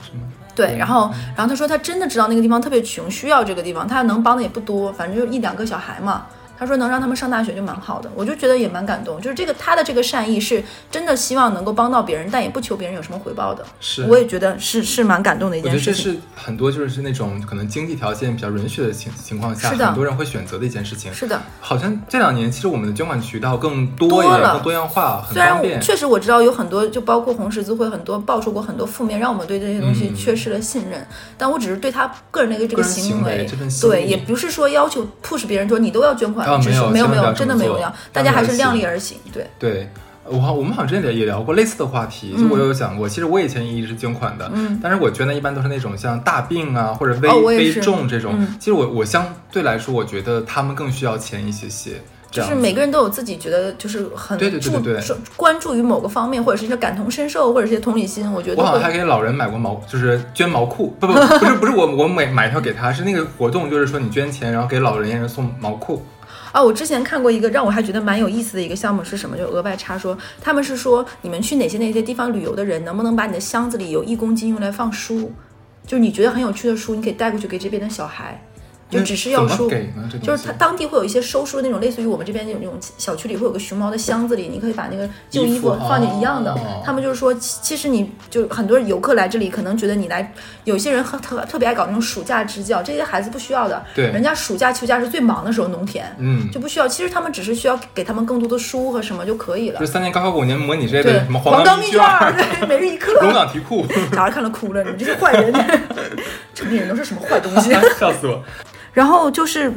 [0.00, 0.22] 是吗？
[0.54, 6.26] 对，然后，然后他说他真的知道那个地方特别穷，需要这个地方，他能帮的也不多，反正就一两个小孩嘛。
[6.58, 9.20] 他说能让他们上大学就蛮好的，我就觉得也蛮感动。
[9.20, 13.64] 就是这个他的这个善意是真的希望能够帮到别人，但也不求别人有什么回报的。
[13.80, 16.02] 是我也觉得是是蛮感动的一件事我觉得这。
[16.02, 21.12] 是很多就是是那种可能经济条件比较允许的情情况下，是的很多人会选择的一件事情。
[21.12, 25.80] 是的，好像这两年其实我们的捐款渠道更多一点，多多样化，很虽然我方便。
[25.80, 31.06] 确实我知道有很多，就包括红十字会很多爆出过很多负面，让我们对这些东西嗯缺失了信任。
[31.36, 33.46] 但我只是对他个人的一个这个行为
[33.80, 37.78] 对，也不是说要求 push 别人说你都要捐款，啊没有没有，没有真的没有
[38.12, 39.18] 大家还是量量力力而行。
[39.32, 39.46] 对。
[39.58, 39.90] 对，
[40.24, 66.04] 我好我们好像之前也也聊过类似的话题，就我有讲过，其实我以前也一直是捐款的，嗯但是我捐的一般都是那种像大病啊或者危、危重这种，嗯其实我我相对来说，我觉得他们更需要钱一些些，就是每个人都有自己觉得就是很对对对对对关注于某个方面，或者是一些感同身受，或者是一些同理心，我觉得我好像还给老人买过毛，就是捐毛裤，不不不是不是我我买买一条给他，是那个活动，就是说你捐钱，然后给老年人送毛裤。
[66.56, 69.36] 啊，我之前看过一个让我还觉得蛮有意思的一个项目是什么？
[69.36, 75.30] 就额外插说，他们是说你们去哪些哪些地方旅游的人，能不能把你的箱子里有一公斤用来放书，
[75.86, 78.42] 就是你觉得很有趣的书，你可以带过去给这边的小孩，
[78.88, 79.70] 就只是要书。
[80.22, 86.52] 就是他当地会有一些收书的那种，类似于我们这边有那种小区里会有个熊猫的箱子里，你可以把那个旧衣服放进一样的。
[86.52, 90.32] 哦他们就是说，其其实你就很多游客来这里，可能觉得你来，
[90.64, 93.84] 有些人很特特别爱搞那种暑假支教，这些孩子不需要的。
[93.94, 96.06] 对人家暑假秋假是最忙的时候，农田。
[96.18, 99.86] 嗯，就不需要，其实他们只是需要给他们更多的书和什么就可以了就。
[99.86, 102.00] 三年高考五年模拟之类对的，什么，黄冈卷密卷，
[102.60, 105.52] 对，每日一课，龙岗题库， 小孩看了哭了，你这是坏人，
[106.56, 107.70] 成年人都是什么坏东西？
[108.00, 108.42] 笑死我。
[108.94, 109.70] 然后就是，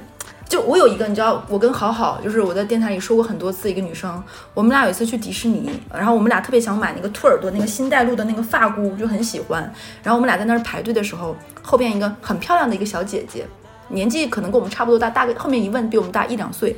[0.48, 9.62] 就我有一个，你知道，我跟好好，就是我在电台里说过很多次，一个女生，我们俩有一次去迪士尼，然后我们俩特别想买那个兔耳朵那个新黛路的那个发箍，就很喜欢。
[10.02, 13.46] 然后我们俩在那儿排队的时候，后边一个很漂亮的一个小姐姐，
[13.89, 16.74] 年纪可能跟我们差不多大，大概后面一问比我们大一两岁。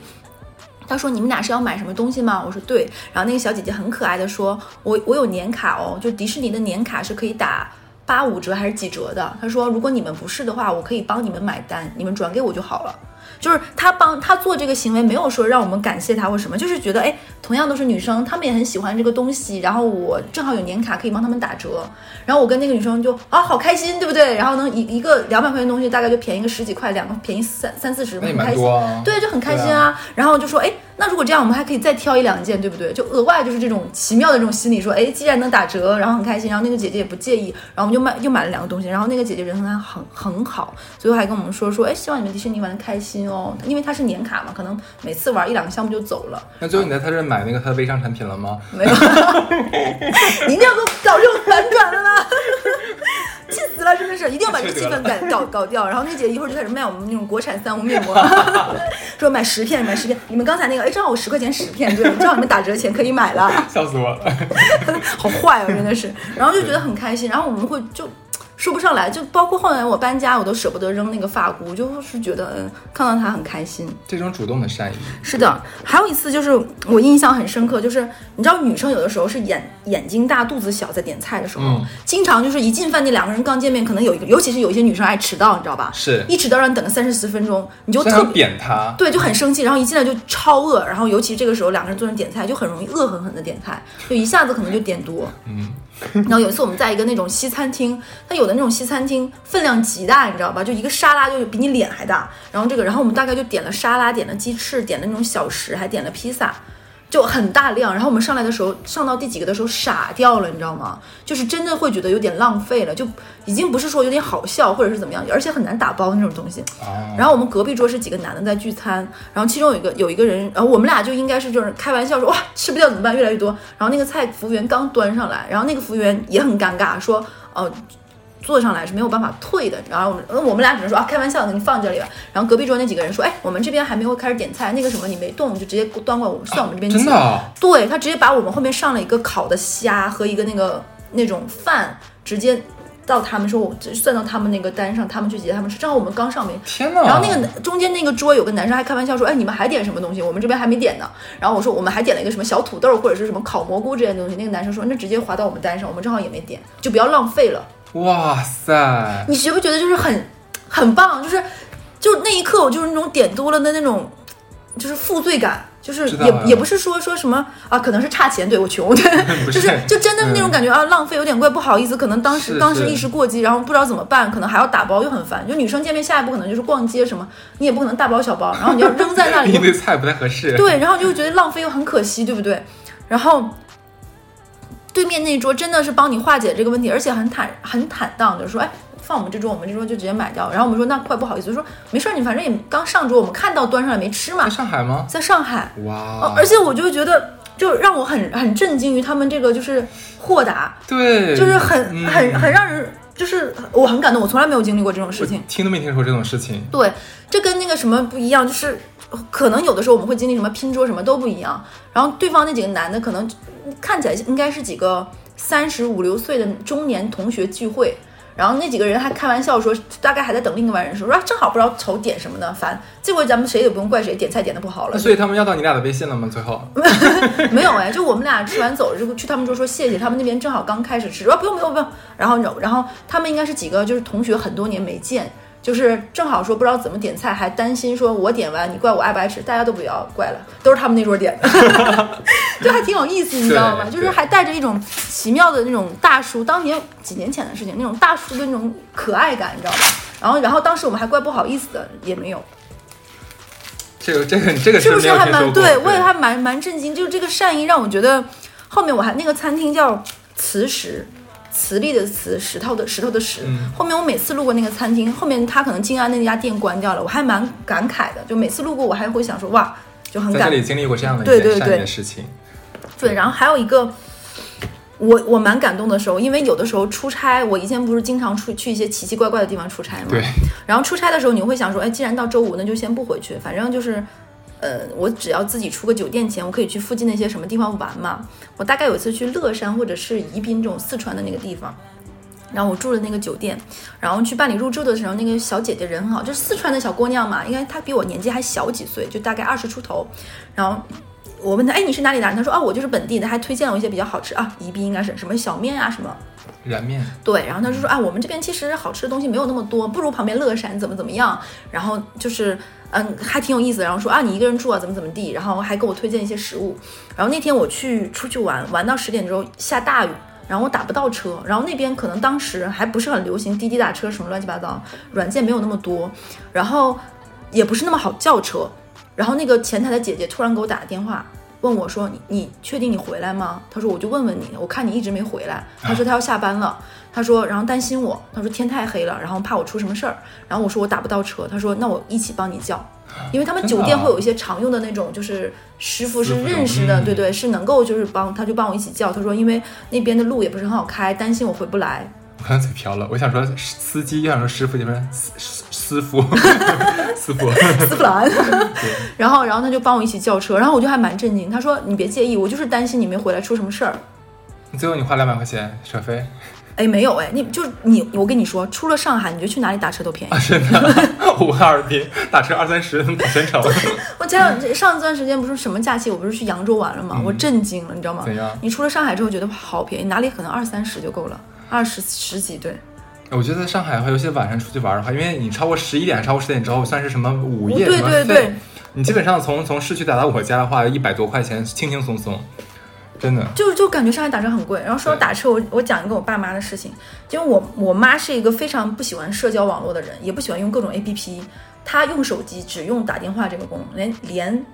[0.88, 7.72] 她说：“你们俩是要买什么东西吗？”我说：“对。”然后那个小姐姐很可爱的说：“我我有年卡哦，就迪士尼的年卡是可以打
[8.12, 9.38] 八五折还是几折的。
[9.39, 12.93] 他说，如果你们不是的话，我可以帮你们买单，你们转给我就好了。
[13.39, 21.89] 就是他帮他做这个行为，没有说让我们感谢他或什么，就是觉得哎，同样都是女生，她们也很喜欢这个东西，然后我正好有年卡可以帮他们打折，
[22.26, 24.36] 然后我跟那个女生就啊好开心，对不对？
[24.36, 28.63] 然后呢一一个两百块钱的东西大概就便宜个十几块，两个便宜三三四十，那很开心
[29.06, 30.00] 对，就很开心对啊。
[30.13, 30.71] 然后就说，哎，
[31.04, 32.94] 那如果这样，我们还可以再挑一两件，对不对？
[32.94, 48.60] 就额外就是这种奇妙的这种心理，说，哎，既然能打折，然后很开心，然后那个姐姐也不介意，然后我们就买又买了两个东西，然后那个姐姐人很很很好，最后还跟我们说说，哎，希望你们迪士尼玩的开心哦，因为它是年卡嘛，可能每次玩一两个项目就走了，那最后你在他这买那个他的微商产品了吗？
[48.72, 48.92] 没有，
[50.48, 52.28] 你 一定要给我搞这种反转的啦！
[53.52, 55.88] 气死了，真的是一定要把这个气氛搞搞搞掉。
[55.88, 58.16] 然后那姐一会儿就开始卖我们那种国产三无面膜，
[59.20, 60.18] 说买十片，买十片。
[60.30, 64.38] 你们刚才那个，哎，正好我十块钱十片，对，正好你们打折前可以买了， 笑死我了！
[65.18, 66.12] 好坏哦，真的是。
[66.36, 68.10] 然后就觉得很开心，然后我们会就。
[68.62, 73.89] 说不上来，就包括后来我搬家，我都舍不得扔那个发箍，就是觉得嗯，看到它很开心。
[74.08, 76.52] 这种主动的善意，是的，还有一次就是
[76.86, 85.89] 我印象很深刻，就是你知道女生有的时候是眼眼睛大肚子小，在点菜的时候，嗯经常就是一进饭店，两个人刚见面，可能有一个，尤其是有一些女生爱迟到，你知道吧？
[85.91, 95.28] 是一迟到让你等个三十四分钟，你就特别扁她，对，就很生气，然后一进来就超饿，然后尤其这个时候两个人坐那点菜，就很容易恶狠狠的点菜，就一下子可能就点多。
[95.47, 95.67] 嗯，
[96.14, 100.64] 然后有一次我们在一个那种西餐厅，它有的那种西餐厅分量极大，你知道吧？
[100.64, 106.56] 就一个沙拉就比你脸还大，然后这个，然后我们大概就点了沙拉，点了鸡翅，点了那种小食，还点了披萨。
[107.12, 110.97] 就很大量，然后我们上来的时候，上到第几个的时候傻掉了，你知道吗？
[111.26, 113.06] 就是真的会觉得有点浪费了，就
[113.43, 116.62] 已经不是说有点好笑或者是怎么样，而且很难打包那种东西。
[116.80, 123.50] 哦，然后我们隔壁桌是几个男的在聚餐，然后其中有一个有一个人，然后我们俩就应该是就是开玩笑说哇吃不掉怎么办，越来越多。
[123.78, 127.21] 然后那个菜服务员刚端上来，然后那个服务员也很尴尬，说
[127.54, 127.69] 哦。
[128.41, 132.08] 做上来是没有办法退的，然后我们呃我们俩只能说啊开玩笑的，你放这里吧。
[132.34, 142.62] 然后隔壁桌那几个人说，哎，我们这边还没有开始点菜，那个什么你没动，就直接端过来，我们算我们这边结真的啊对他直接把我们后面上了一个烤的虾和一个那个那种饭，直接
[143.06, 145.77] 到他们说我算到他们那个单上，他们去结，他们吃。
[145.77, 147.01] 正好我们刚上面，天哪！
[147.04, 150.21] 然后那个男中间那个桌有个男生还开玩笑说，哎，你们还点什么东西？
[150.21, 151.10] 我们这边还没点呢。
[151.39, 154.36] 然后我说我们还点了一个什么小土豆或者是什么烤蘑菇之类的东西。
[154.36, 157.62] 那个男生说那直接划到我们单上，我们正好也没点，就不要浪费了。
[157.93, 160.30] 哇塞，你觉不觉得就是很
[160.67, 161.21] 很棒？
[161.21, 161.43] 就是
[161.99, 164.10] 就那一刻我就是那种点多了的那种，
[164.77, 165.65] 就是负罪感。
[165.82, 169.04] 就是也也不是说说什么啊，可能是差钱，对我穷， 对，
[169.47, 175.43] 就是是就真的是那种感觉、啊，浪费有点贵，不好意思，可能当时是当时一时过激，然后不知道怎么办，可能还要打包，又很烦。
[175.47, 177.27] 就女生见面下一步可能就是逛街什么，
[177.58, 180.56] 你也不可能大包小包，然后你要扔在那里因， 为菜不太合适。
[180.56, 182.63] 对，然后就会觉得浪费又很可惜，对不对？
[183.08, 183.49] 然后
[184.93, 188.69] 对面那桌真的是帮你化解这个问题，而且很坦很坦荡的说，哎。
[189.04, 190.49] 放我们这桌，我们这桌就直接买掉。
[190.51, 195.06] 然后我们说那快不好意思，说没事儿，你反正也刚上桌，我们看到端上来没吃嘛在，上海吗？
[195.10, 199.86] 在上海，哇呃，而且我就觉得，就让我很很震惊于他们这个就是
[200.17, 205.43] 豁达，对，就是很嗯很很让人，就是我很感动，我从来没有经历过这种事情。
[205.47, 206.63] 听都没听说这种事情。
[206.71, 206.93] 对，
[207.30, 208.80] 这跟那个什么不一样，就是
[209.30, 211.63] 可能有的时候我们会经历什么拼桌什么都不一样。
[211.93, 213.30] 然后对方那几个男的可能
[213.80, 217.95] 看起来应该是几个三十五六岁的中年同学聚会。
[218.34, 222.82] 然后那几个人还开玩笑说，大概还在等另一个人说，说啊正好不知道愁点什么呢，烦。
[223.04, 224.97] 这回咱们谁也不用怪谁，点菜点的不好了。
[224.97, 226.30] 所以他们要到你俩的微信了吗？
[226.32, 226.62] 最后
[227.52, 235.30] 没有哎，就我们俩吃完走了之后，去他们桌说谢谢，他们那边正好刚开始吃，说不用不用不用，然后然后他们应该是几个就是同学，很多年没见，
[235.62, 241.47] 就是正好说不知道怎么点菜，还担心说我点完你怪我爱不爱吃，大家都不要怪了，都是他们那桌点的，
[242.63, 243.86] 就还挺有意思，你知道吗？
[243.89, 249.78] 就是还带着一种奇妙的那种大叔，当年几年前的事情，那种大叔的那种可爱感，你知道吧？
[250.19, 252.43] 然后然后当时我们还怪不好意思的，也没有。
[254.00, 255.78] 这个这个这个是不是还蛮对？
[255.78, 258.24] 我也还蛮蛮震惊，就是这个善意让我觉得，
[258.67, 260.04] 后面我还那个餐厅叫
[260.36, 261.08] 磁石，
[261.52, 263.42] 磁力的磁，石头的石头的石。
[263.46, 268.24] 嗯后面我每次路过那个餐厅，后面他可能静安那家店关掉了，我还蛮感慨的。
[268.28, 269.76] 就每次路过，我还会想说哇，
[270.10, 272.26] 就很感在这里经历过这样的一对对件善意的对事情。
[273.00, 273.94] 对，然后还有一个，
[274.98, 280.06] 我我蛮感动的时候，因为有的时候出差，我以前不是经常出去一些奇奇怪怪的地方出差嘛。
[280.10, 280.24] 对。
[280.66, 284.04] 然后出差的时候，你会想说，哎，既然到周五，那就先不回去，反正就是。
[284.62, 288.26] 呃，我只要自己出个酒店钱，我可以去附近那些什么地方玩嘛。
[288.58, 291.76] 我大概有一次去乐山或者是宜宾这种四川的那个地方，
[292.54, 293.60] 然后我住的那个酒店，
[294.00, 300.06] 然后去办理入住的时候，那个小姐姐人很好，就是四川的小姑娘嘛，应该她比我年纪还小几岁，就大概二十出头，
[300.54, 300.80] 然后
[301.41, 302.32] 我问她，哎，你是哪里的？
[302.32, 306.15] 她说，哦，我就是本地的，还推荐了我一些比较好吃啊，宜宾应该是什么小面啊什么。
[306.63, 311.39] 燃面，对，然后她就说啊，我们这边其实好吃的东西没有那么多，不如旁边乐山怎么怎么样。
[311.71, 312.56] 然后就是
[312.91, 313.82] 嗯，还挺有意思。
[313.82, 315.32] 然后说啊，你一个人住啊，怎么怎么地。
[315.32, 316.77] 然后还给我推荐一些食物。
[317.15, 320.10] 然后那天我去出去玩，玩到十点之后下大雨，
[320.47, 321.41] 然后我打不到车。
[321.45, 326.10] 然后那边可能当时还不是很流行滴滴打车什么乱七八糟，软件没有那么多，
[326.54, 326.97] 然后
[327.51, 328.69] 也不是那么好叫车。
[329.15, 331.25] 然后那个前台的姐姐突然给我打个电话。
[331.62, 336.75] 问我说：“你你确定你回来吗？”她说：“我就问问你，我看你一直没回来。”她说她要下班了。
[337.13, 338.21] 他说，然后担心我。
[338.34, 340.17] 他说天太黑了，然后怕我出什么事儿。
[340.47, 341.47] 然后我说我打不到车。
[341.50, 342.84] 他说那我一起帮你叫，
[343.32, 349.12] 因为他们酒店会有一些常用的那种，就是师傅是认识的，对对，是能够就是帮他就帮我一起叫。
[349.12, 352.10] 他说因为那边的路也不是很好开，担心我回不来。
[352.39, 356.21] 我刚嘴瓢了，我想说司机，又想说师傅，你们师 师傅，
[357.15, 358.28] 师傅，斯普兰。
[359.17, 361.52] 然后，然后他就帮我一起叫车，然后我就还蛮震惊。
[361.52, 363.93] 他说：“你别介意，我就是担心你没回来出什么事儿。”
[364.80, 366.26] 最后你花两百块钱车费？
[366.76, 370.34] 哎，没有哎，你就你，我跟你说，出了上海，你就去哪里打车都便宜。
[370.48, 371.06] 真的，
[371.40, 373.62] 我哈尔滨打车二三十跑全程。
[374.18, 377.22] 我前两上一段时间不是什么假期，我不是去扬州玩了吗？
[377.24, 378.24] 我震惊了，你知道吗？
[378.26, 378.50] 怎样？
[378.62, 381.40] 你出了上海之后觉得好便宜，哪里可能二三十就够了？
[381.70, 382.78] 二十十几对，
[383.30, 388.54] 我觉得在上海的话，尤其晚上出去玩的话，因为你超过十一点，超过十点之后算是什么午夜什么费，
[388.94, 392.42] 你基本上从从市区打到我家的话，一百多块钱轻轻松松，
[393.22, 393.46] 真的。
[393.56, 394.82] 就就感觉上海打车很贵。
[394.82, 396.92] 然后说到打车，我我讲一个我爸妈的事情，
[397.30, 401.42] 因为我我妈是一个非常不喜欢社交网络的人，也不喜欢用各种 APP，
[401.86, 404.66] 她用手机只用打电话这个功能，连连。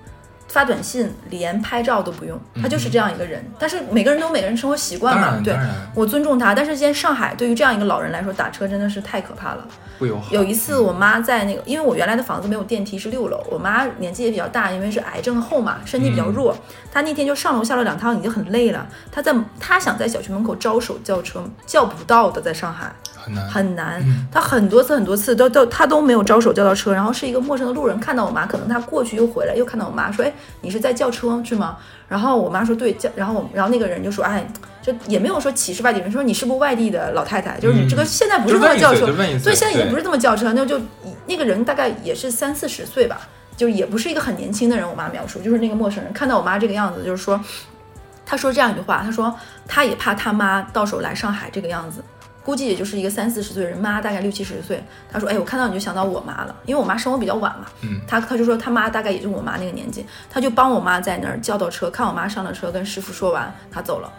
[0.50, 3.44] 发短信连拍照都不用，她就是这样一个人。
[3.58, 5.54] 但是每个人都有每个人生活习惯嘛，对
[5.94, 6.54] 我尊重她。
[6.54, 9.66] 但是现在上海对于这样一个老人来说，打车真的是太可怕了，
[9.98, 10.32] 不友好。
[10.32, 13.44] 有一次我妈在那个，因为我原来的房子没有电梯，是六楼。
[13.50, 16.56] 我妈年纪也比较大，因为是癌症后嘛，身体比较弱。
[16.98, 18.84] 她那天就上楼下了两趟，已经很累了。
[19.12, 22.92] 他在他想在小区门口招手叫车，叫不到的，在上海。
[23.48, 30.32] 很难，他很多次很多次都都他都没有招手叫到车，然后是一个陌生的路人看到我妈，可能他过去又回来又看到我妈，说哎
[30.62, 31.76] 你是在叫车是吗？
[32.08, 34.44] 然后我妈说对叫，然后我然后那个人就说哎
[34.82, 37.60] 就也没有说歧视外地人，说你是不是外地的老太太？
[37.60, 39.06] 就是你这个现在不是这么叫车，
[39.38, 40.80] 所以现在已经不是这么叫车，那就
[41.26, 43.20] 那个人大概也是三四十岁吧，
[43.58, 44.88] 就也不是一个很年轻的人。
[44.88, 47.38] 我妈描述就是那个陌生人看到我妈这个样子，就是说
[48.24, 49.34] 他说这样一句话，他说
[49.66, 52.02] 他也怕他妈到时候来上海这个样子。
[52.44, 54.82] 估计也就是一个三四十岁的人，妈大概六七十岁。
[55.12, 64.10] 他说：“哎，我看到你就想到我妈了，因为我妈生我比较晚嘛。”嗯，他他就说他妈大概也就我妈那个年纪，他就帮我妈在那儿叫到车，看我妈上了车，跟师傅说完，他走了。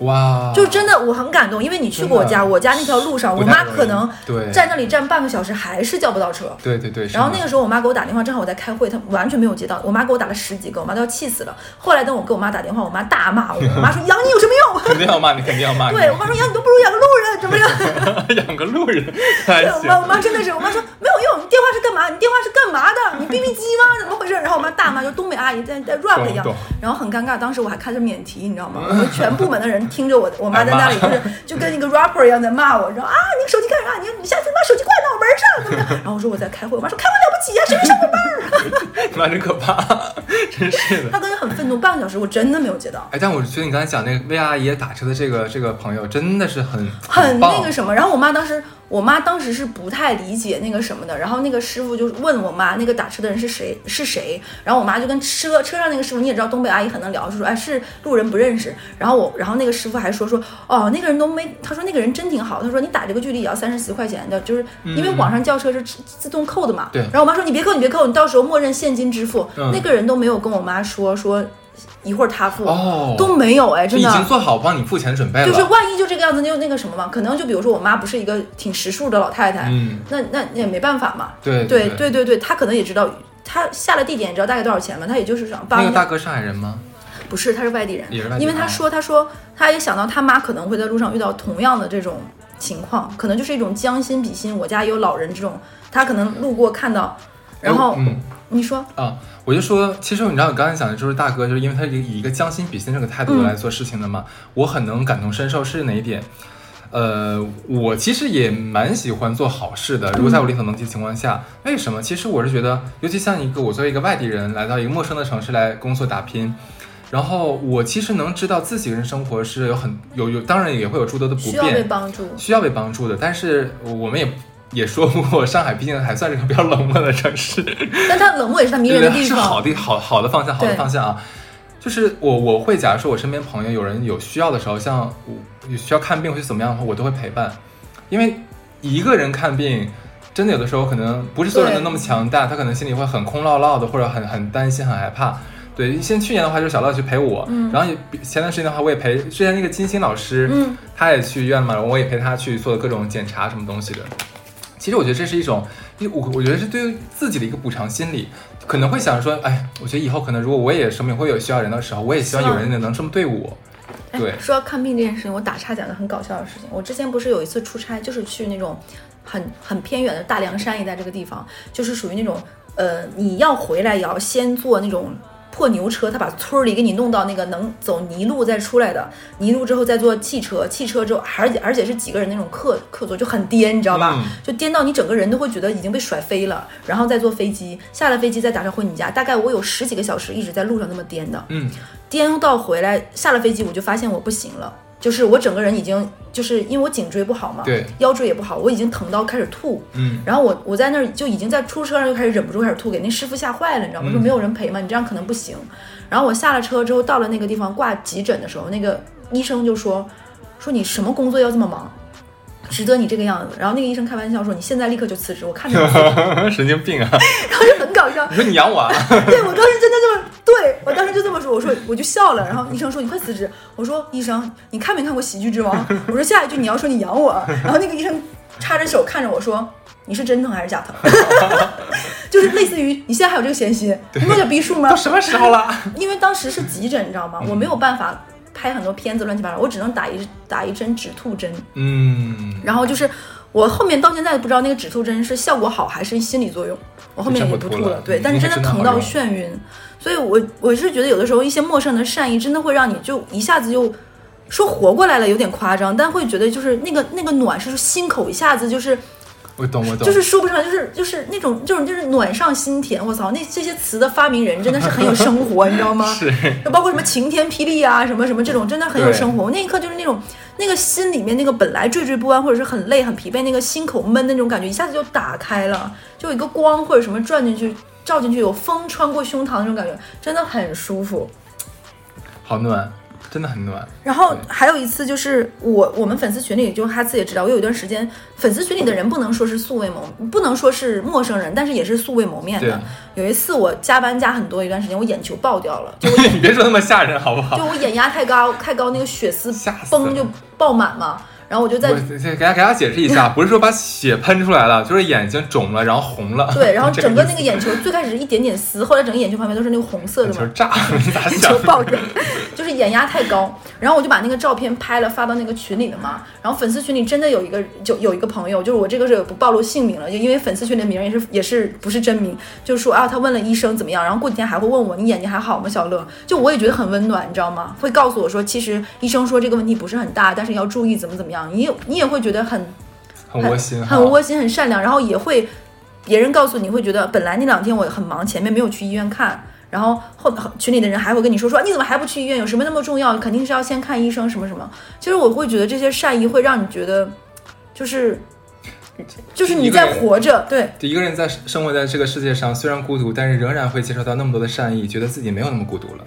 [0.00, 4.08] 哇，就真的我很感动，因为你去过我家，我家那条路上，我妈可能
[4.52, 6.56] 在那里站半个小时还是叫不到车。
[6.62, 7.06] 对对对。
[7.08, 9.80] 然后那个时候我妈给我打电话，正好我在开会，她完全没有接到。
[9.84, 11.56] 我妈给我打了十几个，我妈都要气死了。
[11.78, 14.82] 后来等我给我妈打电话，我妈大骂我， 我妈说养你有什么用？
[14.84, 15.96] 肯定要骂你，肯定要骂你。
[15.96, 17.68] 对我妈说养你都不如养个路人，怎么样？
[18.46, 19.04] 养个路人。
[19.46, 22.08] 对，我妈我妈真的是，我妈说没有用，你电话是干嘛？
[22.08, 23.18] 你电话是干嘛的？
[23.20, 23.94] 你 BB 机吗？
[24.00, 24.34] 怎么回事？
[24.34, 26.44] 然后我妈大骂，就东北阿姨在在 rap 一样，
[26.80, 27.38] 然后很尴尬。
[27.38, 28.82] 当时我还开着免提，你知道吗？
[28.88, 30.64] 我们全部门的人听着我我妈。
[30.64, 34.00] 在那里就是就跟一个 rapper 一样在骂我，说啊，你手机干啥？
[34.00, 35.88] 你你下次把手机挂脑门上，怎么样？
[36.02, 38.20] 然后我说我在开会，我妈说开会了不起呀，谁没上过班？
[39.16, 39.76] 妈真可怕，
[40.56, 41.10] 真是的。
[41.10, 43.06] 她刚才很愤怒，半个小时我真的没有接到。
[43.12, 47.94] 哎，但我觉得你刚才讲那个魏阿姨打车的这个这个朋友真的是很很那个什么。
[47.94, 48.62] 然后我妈当时。
[48.94, 71.44] 我妈当时是不太理解那个什么的，然后那个师傅就问我妈那个打车的人是谁是谁，然后我妈就跟车车上那个师傅，你也知道东北阿姨很能聊，就说哎是路人不认识，然后我然后那个师傅还说说哦那个人都没，他说那个人真挺好，他说你打这个距离也要三十四块钱的，就是因为网上叫车是自动扣的嘛，对，然后我妈说你别扣你别扣，你到时候默认现金支付，那个人都没有跟我妈说说。
[72.02, 75.46] 一会儿他付哦都没有哎，真的已经做好帮你付钱准备了。
[75.46, 81.32] 就是万一就这个样子，就那个什么嘛，可能就比如说我妈不是一个挺识数的老太太，嗯，那那也没办法嘛。
[81.42, 83.08] 对对对对对，他可能也知道，
[83.44, 85.06] 他下了地点，你知道大概多少钱吗？
[85.06, 85.80] 他也就是想帮。
[85.80, 86.78] 那个大哥上海人吗？
[87.28, 88.06] 不是，他是外地人。
[88.10, 88.48] 也是外地人。
[88.48, 92.20] 因为他说，他说他也想到他妈可能会在路上遇到同样的这种
[92.58, 94.56] 情况，可能就是一种将心比心。
[94.56, 95.58] 我家有老人这种，
[95.90, 97.16] 他可能路过看到，
[97.60, 99.14] 然后嗯，你说啊。
[99.44, 104.24] 我就说，其实你知道，我刚才讲的就是大哥，就是因为他以一个将心比心这个态度来做事情的嘛。
[104.54, 106.22] 我很能感同身受，是哪一点？
[106.90, 110.10] 呃，我其实也蛮喜欢做好事的。
[110.12, 112.00] 如果在我力所能及的情况下，为什么？
[112.00, 116.54] 其实我是觉得，尤其像一个我作为一个外地人来到一个陌生的城市来工作打拼，
[117.10, 123.18] 然后我其实能知道自己人生活是有很有有，当然也会有诸多的不便，需要被帮助，需要被帮助的。
[123.20, 124.26] 但是我们也。
[124.74, 127.64] 也说过，上海毕竟还算是个比较冷漠的城市，
[128.08, 129.28] 但它冷漠也是它迷人的地方。
[129.28, 131.22] 是好的，好好的方向，好的方向啊。
[131.80, 135.34] 就是我我会假如说我身边朋友有人有需要的时候，像我
[135.70, 137.50] 有需要看病或者怎么样的话，我都会陪伴，
[138.10, 138.34] 因为
[138.82, 139.88] 一个人看病。
[140.32, 145.38] 真的有的时候可能不是所有人都那么强大，他可能心里会很空落落的，或者很很担心、很害怕。
[145.76, 154.00] 对，像去年的话就是小乐去陪我，嗯然后也前段时间的话我也陪之前那个金星老师，嗯，他也去医院嘛，我也陪他去做各种检查什么东西的。
[154.84, 155.66] 其实我觉得这是一种，
[155.98, 158.28] 因为我我觉得是对于自己的一个补偿心理，
[158.66, 163.56] 可能会想说，哎，我觉得以后可能如果我也生病会有需要人的时候，我也希望有人能这么对我。
[164.12, 166.68] 哎对，说到看病这件事情，我打岔讲个很搞笑的事情。
[166.70, 168.78] 我之前不是有一次出差，就是去那种
[169.24, 172.36] 很很偏远的大凉山一带这个地方，就是属于那种
[172.74, 175.16] 呃，你要回来也要先做那种
[175.54, 184.14] 破牛车，他把村儿里给你弄到那个能走泥路再出来的，泥路之后再坐汽车，汽车之后而且而且是几个人那种客客座，就很颠，你知道吧？
[184.16, 191.44] 嗯就颠到你整个人都会觉得已经被甩飞了，然后再坐飞机，下了飞机再打车回你家，大概我有十几个小时一直在路上那么颠的。
[191.50, 191.70] 嗯，
[192.10, 194.74] 颠到回来，下了飞机我就发现我不行了，
[195.04, 204.08] 就是我整个人已经就是因为我颈椎不好嘛，对，腰椎也不好，我已经疼到开始吐，嗯，然后我我在那儿就已经在出租车上就开始忍不住开始吐，给那师傅吓坏了，你知道吗？
[204.10, 205.58] 嗯说没有人陪嘛，你这样可能不行。
[206.08, 208.98] 然后我下了车之后到了那个地方挂急诊的时候，那个
[209.30, 210.08] 医生就说
[210.58, 211.92] 说你什么工作要这么忙，
[212.70, 213.56] 值得你这个样子。
[213.58, 215.78] 然后那个医生开玩笑说你现在立刻就辞职，我看着
[216.44, 217.08] 你 神经病啊！
[217.50, 218.26] 然后就很搞笑。
[218.30, 218.92] 你说你养我啊？
[219.08, 225.74] 对我当时真的这么，对我当时就这么说，我说我就笑了，然后医生说你快辞职，我说医生你看没看过《喜剧之王》？
[226.06, 228.22] 我说下一句你要说你养我，然后那个医生
[228.58, 229.68] 插着手看着我说
[230.06, 230.94] 你是真疼还是假疼？
[232.30, 234.96] 就是类似于你现在还有这个闲心，你有点逼数吗都？
[234.96, 235.72] 什么时候了？
[235.96, 237.40] 因为当时是急诊，你知道吗？
[237.48, 238.24] 我没有办法
[238.54, 243.10] 拍很多片子乱七八糟，我只能打一打一针止吐针，嗯，然后就是
[243.52, 246.78] 我后面到现在不知道那个止吐针是效果好还是心理作用，
[247.14, 249.50] 我后面也不吐了，对，但是真的疼到眩晕，
[249.98, 253.92] 所以我我是觉得有的时候一些陌生的善意真的会让你就一下子就
[254.48, 258.96] 说活过来了，有点夸张，但会觉得就是那个那个暖是心口一下子就是
[259.56, 266.12] 我懂我懂，就是说不上，就是就是那种就是就是暖上心田，我操，那这些词的发明人真的是很有生活，你知道吗？
[266.12, 266.32] 是
[266.64, 269.44] 就包括什么晴天霹雳啊，什么什么这种，真的很有生活。
[269.44, 270.20] 我那一刻就是那种
[270.56, 277.72] 那个心里面那个本来惴惴不安或者是很累很疲惫那个心口闷的那种感觉，一下子就打开了，就有一个光或者什么转进去
[278.04, 281.30] 照进去，有风穿过胸膛那种感觉，真的很舒服。
[282.42, 282.92] 好暖，
[283.34, 283.84] 真的很暖。
[284.04, 292.80] 然后还有一次就是我我们粉丝群里，就哈次也知道，我有一段时间粉丝群里的人不能说是素未谋，不能说是陌生人，但是也是素未谋面的。
[293.16, 297.56] 有一次我加班加很多一段时间，我眼球爆掉了， 就我你别说那么吓人好不好？
[297.58, 300.24] 就我眼压太高太高，那个血丝吓死了崩就
[300.56, 301.20] 爆满嘛。
[301.54, 306.50] 然后我就在给大家给大家解释一下， 不是说把血喷出来了，就是眼睛肿了，然后红了。
[306.52, 311.58] 对，然后整个那个眼球最开始是一点点丝，后来整个眼球旁边都是那个红色的嘛，眼球炸了， 你咋眼想球？
[311.60, 311.96] 爆着，
[312.56, 313.56] 就是眼压太高。
[313.78, 316.22] 然后我就把那个照片拍了发到那个群里了嘛。
[316.42, 326.04] 然后粉丝群里真的有一个就有一个朋友，就是我这个是不暴露姓名了，就因为粉丝群里的名儿也是也是不是真名，就是说啊他问了医生怎么样，然后过几天还会问我你眼睛还好吗，小乐？
[326.26, 327.76] 就我也觉得很温暖，你知道吗？
[327.80, 331.43] 会告诉我说其实医生说这个问题不是很大，但是要注意怎么怎么样。
[331.52, 332.66] 你也你也会觉得很
[333.28, 335.48] 很窝心，很窝心，很善良，然后也会
[336.04, 342.38] 别人告诉你会觉得，本来那两天我很忙，前面没有去医院看，然后后群里的人还会跟你说说你怎么还不去医院？
[342.38, 343.18] 有什么那么重要？
[343.18, 344.70] 肯定是要先看医生什么什么。
[345.00, 347.08] 其实我会觉得这些善意会让你觉得，
[347.72, 348.20] 就是
[349.34, 356.04] 就是你在活着，对一个人在生活在这个世界上，虽然孤独，但是仍然会接受到那么多的善意，觉得自己没有那么孤独了。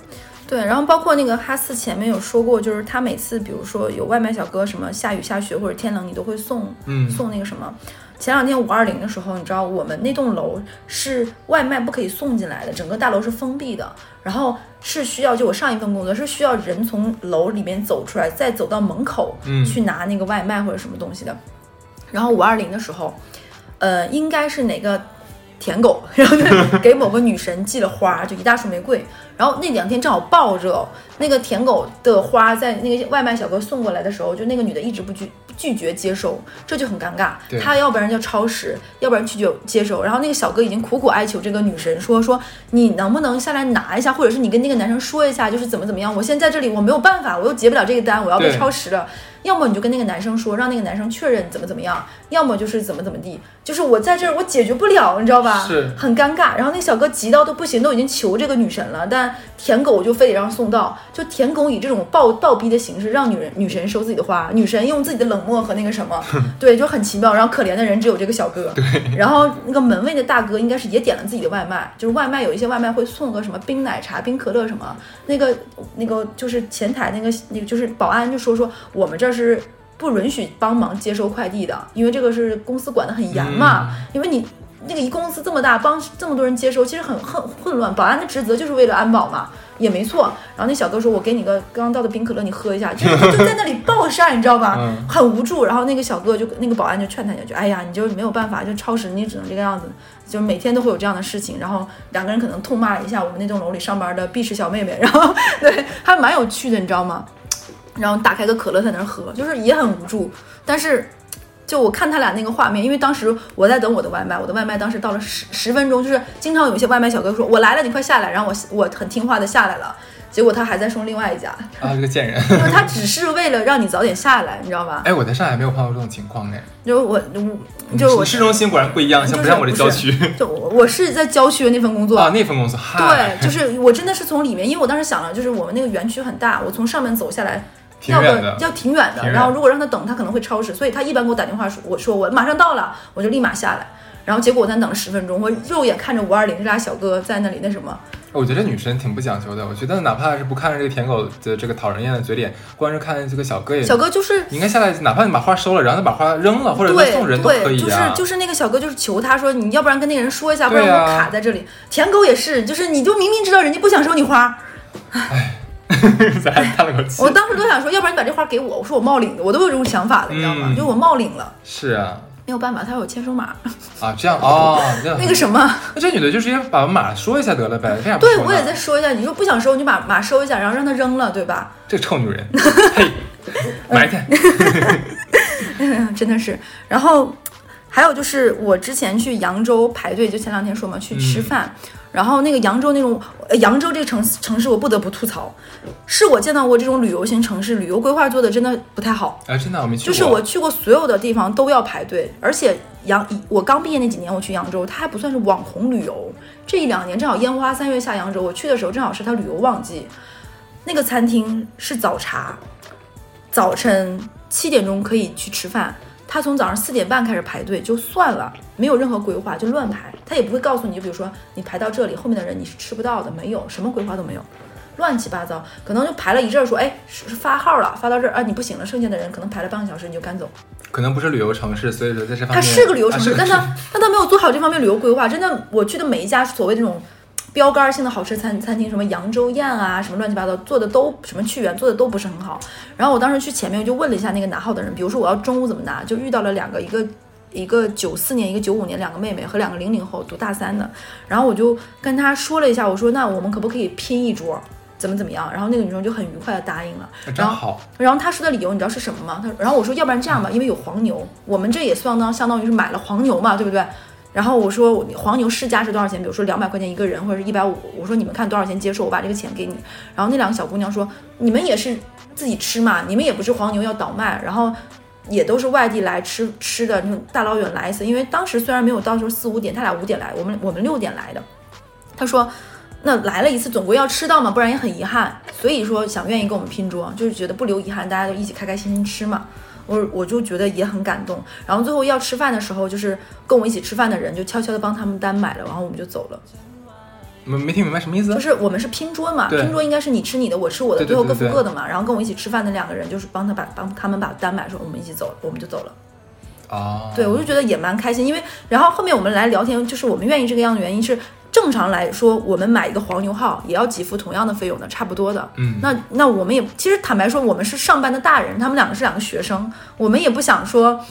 [0.47, 0.63] 对。
[0.63, 7.73] 然后包括那个哈斯前面有说过，就是他每次比如说有外卖小哥什么下雨下雪或者天冷，你都会送嗯，送那个什么。
[8.19, 13.91] 前两天五二零的时候，你知道我们那栋楼是外卖不可以送进来的，整个大楼是封闭的，
[14.23, 21.37] 然后是需要就我上一份工作是需要人从楼里面走出来，再走到门口嗯去拿那个外卖或者什么东西的。
[22.11, 23.13] 然后五二零的时候，
[23.77, 24.99] 呃，应该是哪个
[25.59, 26.43] 舔狗， 然后就
[26.79, 29.05] 给某个女神寄了花，就一大束玫瑰。
[29.35, 30.87] 然后那两天正好爆热，
[31.19, 37.59] 那个舔狗的花在那个外卖小哥送过来的时候，就那个女的一直不拒拒绝接收，这就很尴尬对。
[37.59, 40.01] 她要不然就超时，要不然拒绝接收。
[40.01, 42.41] 然后那个小哥已经苦苦哀求这个女神说说
[42.71, 46.15] 你能不能下来拿一下，或者是你跟那个男生说一下，就是怎么怎么样。
[46.15, 49.07] 我现在在这里我没有办法，我又结不了这个单，我要被超时了。
[49.47, 55.65] 要么你就跟那个男生说，让那个男生确认怎么怎么样，要么就是怎么怎么地，就是我在这儿我解决不了，你知道吧？
[55.65, 56.57] 是很尴尬。
[56.57, 66.23] 然后那小哥急到都不行，都已经求这个女神了，但舔狗就非得让送到，就舔狗以这种暴倒逼的形式让女人女神收自己的花，女神用自己的冷漠和那个什么，
[66.59, 67.33] 对，就很奇妙。
[67.33, 68.83] 然后可怜的人只有这个小哥，对。
[69.17, 74.95] 然后那个门卫的大哥应该是也点了自己的外卖，就是外卖有一些外卖会送个什么冰奶茶、冰可乐什么，
[75.25, 75.57] 那个
[75.95, 79.59] 那个就是前台那个那个就是保安就说说我们这儿是
[79.97, 84.45] 不允许帮忙接收快递的，因为这个是公司管得很严嘛，因为你。
[84.87, 87.93] 那个一公司这么大，帮这么多人接收，其实很很混乱。
[87.93, 90.31] 保安的职责就是为了安保嘛，也没错。
[90.55, 94.77] 然后那小哥说：“我给你个刚倒的冰可乐，你喝一下。”就就在那里暴晒，你知道吧？
[95.07, 95.65] 很无助。
[95.65, 99.87] 然后那个小哥就那个保安就劝他下去：“哎呀，你就没有办法，就超时你只能这个样子，
[100.27, 107.25] 就每天都会有这样的事情。”然后两个人可能痛骂了一下我们那栋楼里上班的 B 市小妹妹，然后 对还蛮有趣的，你知道吗？
[107.95, 110.31] 然后打开个可乐在那儿喝，就是也很无助，
[110.65, 111.09] 但是。
[111.67, 119.93] 就我看他俩那个画面，因为当时我在等我的外卖，我的外卖当时到了十十分钟，就是经常有一些外卖小哥说我来了，你快下来，然后我我很听话的下来了，
[120.31, 121.49] 结果他还在送另外一家
[121.81, 122.41] 啊，这个贱人，
[122.71, 125.01] 他只是为了让你早点下来，你知道吧？
[125.03, 127.21] 哎，我在上海没有碰到这种情况哎，就我
[127.91, 130.17] 我就我市中心果然不一样，像不像我这郊区？
[130.39, 137.61] 就我是在郊区的那份工作啊，那份工作，对，就是我真的是从里面，因为我当时想了，就是我们那个园区很大，我从上面走下来。
[138.05, 143.87] 要不要挺远的，然后如果让他等，他可能会超时，所以他一般给我打电话说，我说我马上到了，我就立马下来。
[144.23, 147.97] 然后结果我在等了十分钟，我肉眼看着五二零这俩小哥在那里那什么。
[148.33, 157.79] 我觉得女生挺不讲究的，我觉得哪怕是不看着这个舔狗的这个讨人厌的嘴脸，光是看这个小哥也小哥就是你应该下来，哪怕你把花收了，然后他把花扔了或者送人都可以啊。
[157.79, 161.65] 就是就是那个小哥就是求他说，你要不然跟那个人说一下，不然我卡在这里。
[161.89, 164.57] 舔狗也是，就是你就明明知道人家不想收你花，
[165.11, 165.56] 唉。
[166.43, 167.21] 咱叹了口气。
[167.21, 170.73] 我当时都想说，要不然你把这花给我，我说我冒领的，我都有这种想法的，你知道吗？
[170.75, 171.53] 就我冒领了。
[171.63, 173.55] 是啊，没有办法，他有签收码。
[173.99, 174.81] 啊，这样哦，
[175.17, 178.19] 那个什么，那这女的就直接把码说一下得了呗，这样。
[178.19, 179.11] 对，我也再说一下。
[179.11, 181.71] 你说不想收，你就把码收一下，然后让他扔了，对吧？
[181.87, 182.45] 这臭女人，
[182.95, 183.11] 嘿，
[183.89, 184.25] 埋汰。
[186.15, 186.57] 真的是。
[186.87, 187.33] 然后
[187.89, 191.73] 还有就是，我之前去扬州排队，就前两天说嘛，去吃饭。
[192.11, 193.19] 然后那个扬州那种，
[193.59, 195.53] 扬州这个城城市，我不得不吐槽，
[196.05, 199.39] 是我见到过这种旅游型城市，旅游规划做的真的不太好。
[199.47, 200.07] 哎，真的我没去过。
[200.07, 206.31] 就是我去过所有的地方都要排队，而且扬我刚毕业那几年我去扬州，它还不算是网红旅游。
[206.65, 210.07] 这一两年正好烟花三月下扬州，我去的时候正好是它旅游旺季。
[210.85, 212.57] 那个餐厅是早茶，
[213.51, 215.93] 早晨七点钟可以去吃饭。
[216.27, 224.41] 他从早上四点半开始排队就算了，没有任何规划就乱排，他也不会告诉你，就比如说你排到这里，后面的人你是吃不到的，没有什么规划都没有，
[224.97, 230.49] 乱七八糟，可能就排了一阵说，哎，是发号了，发到这儿啊，你不行了，剩下的人可能排了半个小时你就赶走，
[230.91, 237.01] 可能不是旅游城市，所以说在这方面，它是个旅游城市，但他但他没有做好这方面旅游规划，真的，我去的每一家所谓这种。
[237.57, 242.59] 标杆性的好吃餐餐厅，什么扬州宴啊，什么乱七八糟做的都什么去源做的都不是很好。
[242.95, 247.03] 然后我当时去前面，我就问了一下那个拿号的人，比如说我要中午怎么拿，就遇到了两个，一个
[247.51, 250.87] 一个九四年，一个九五年，两个妹妹和两个零零后读大三的。
[251.27, 254.61] 然后我就跟他说了一下，我说那我们可不可以拼一桌，
[254.99, 255.51] 怎么怎么样？
[255.51, 257.09] 然后那个女生就很愉快的答应了。
[257.35, 259.41] 然后 然后她说的理由你知道是什么吗？
[259.43, 263.83] 他然后我说要不然这样吧，因为有黄牛，我们这也算当相当于是买了黄牛嘛，对不对？
[264.37, 266.21] 然后我说黄牛市价是多少钱？
[266.21, 267.75] 比如说两百块钱一个人，或者是一百五。
[267.97, 269.75] 我说你们看多少钱接受，我把这个钱给你。
[270.15, 271.09] 然后那两个小姑娘说，
[271.39, 271.97] 你们也是
[272.35, 274.71] 自己吃嘛，你们也不是黄牛要倒卖，然后
[275.27, 278.05] 也都是外地来吃吃的，那种大老远来一次。
[278.05, 281.41] 因为当时虽然没有到时候四五点，他俩五点来，我们我们六点来的。
[282.15, 282.47] 他说，
[283.01, 285.35] 那来了一次，总归要吃到嘛，不然也很遗憾。
[285.59, 289.47] 所以说想愿意跟我们拼桌，就是觉得不留遗憾，大家都一起开开心心吃嘛。
[289.87, 293.17] 我我就觉得也很感动，然后最后要吃饭的时候，就是
[293.47, 296.39] 跟我一起吃饭的人就悄悄的帮他们单买了，然后我们就走了。
[297.45, 298.33] 没没听明白什么意思？
[298.33, 301.87] 就是我们是拼桌嘛，拼桌应该是你吃你的，我吃我的，最后各付各的嘛。
[301.87, 305.93] 然后跟我一起吃饭的两个人就是帮他把帮他们把单买，说我们一起走，我们就走了。
[306.69, 311.17] 哦，对，我就觉得也蛮开心，因为然后后面我们来聊天，就是我们愿意这个样的原因是。
[311.59, 315.49] 正常来说，我们买一个黄牛号也要给付同样的费用的，差不多的。
[315.55, 321.03] 嗯，那那我们也其实坦白说，我们是上班的大人，他们两个是两个学生，我们也不想说，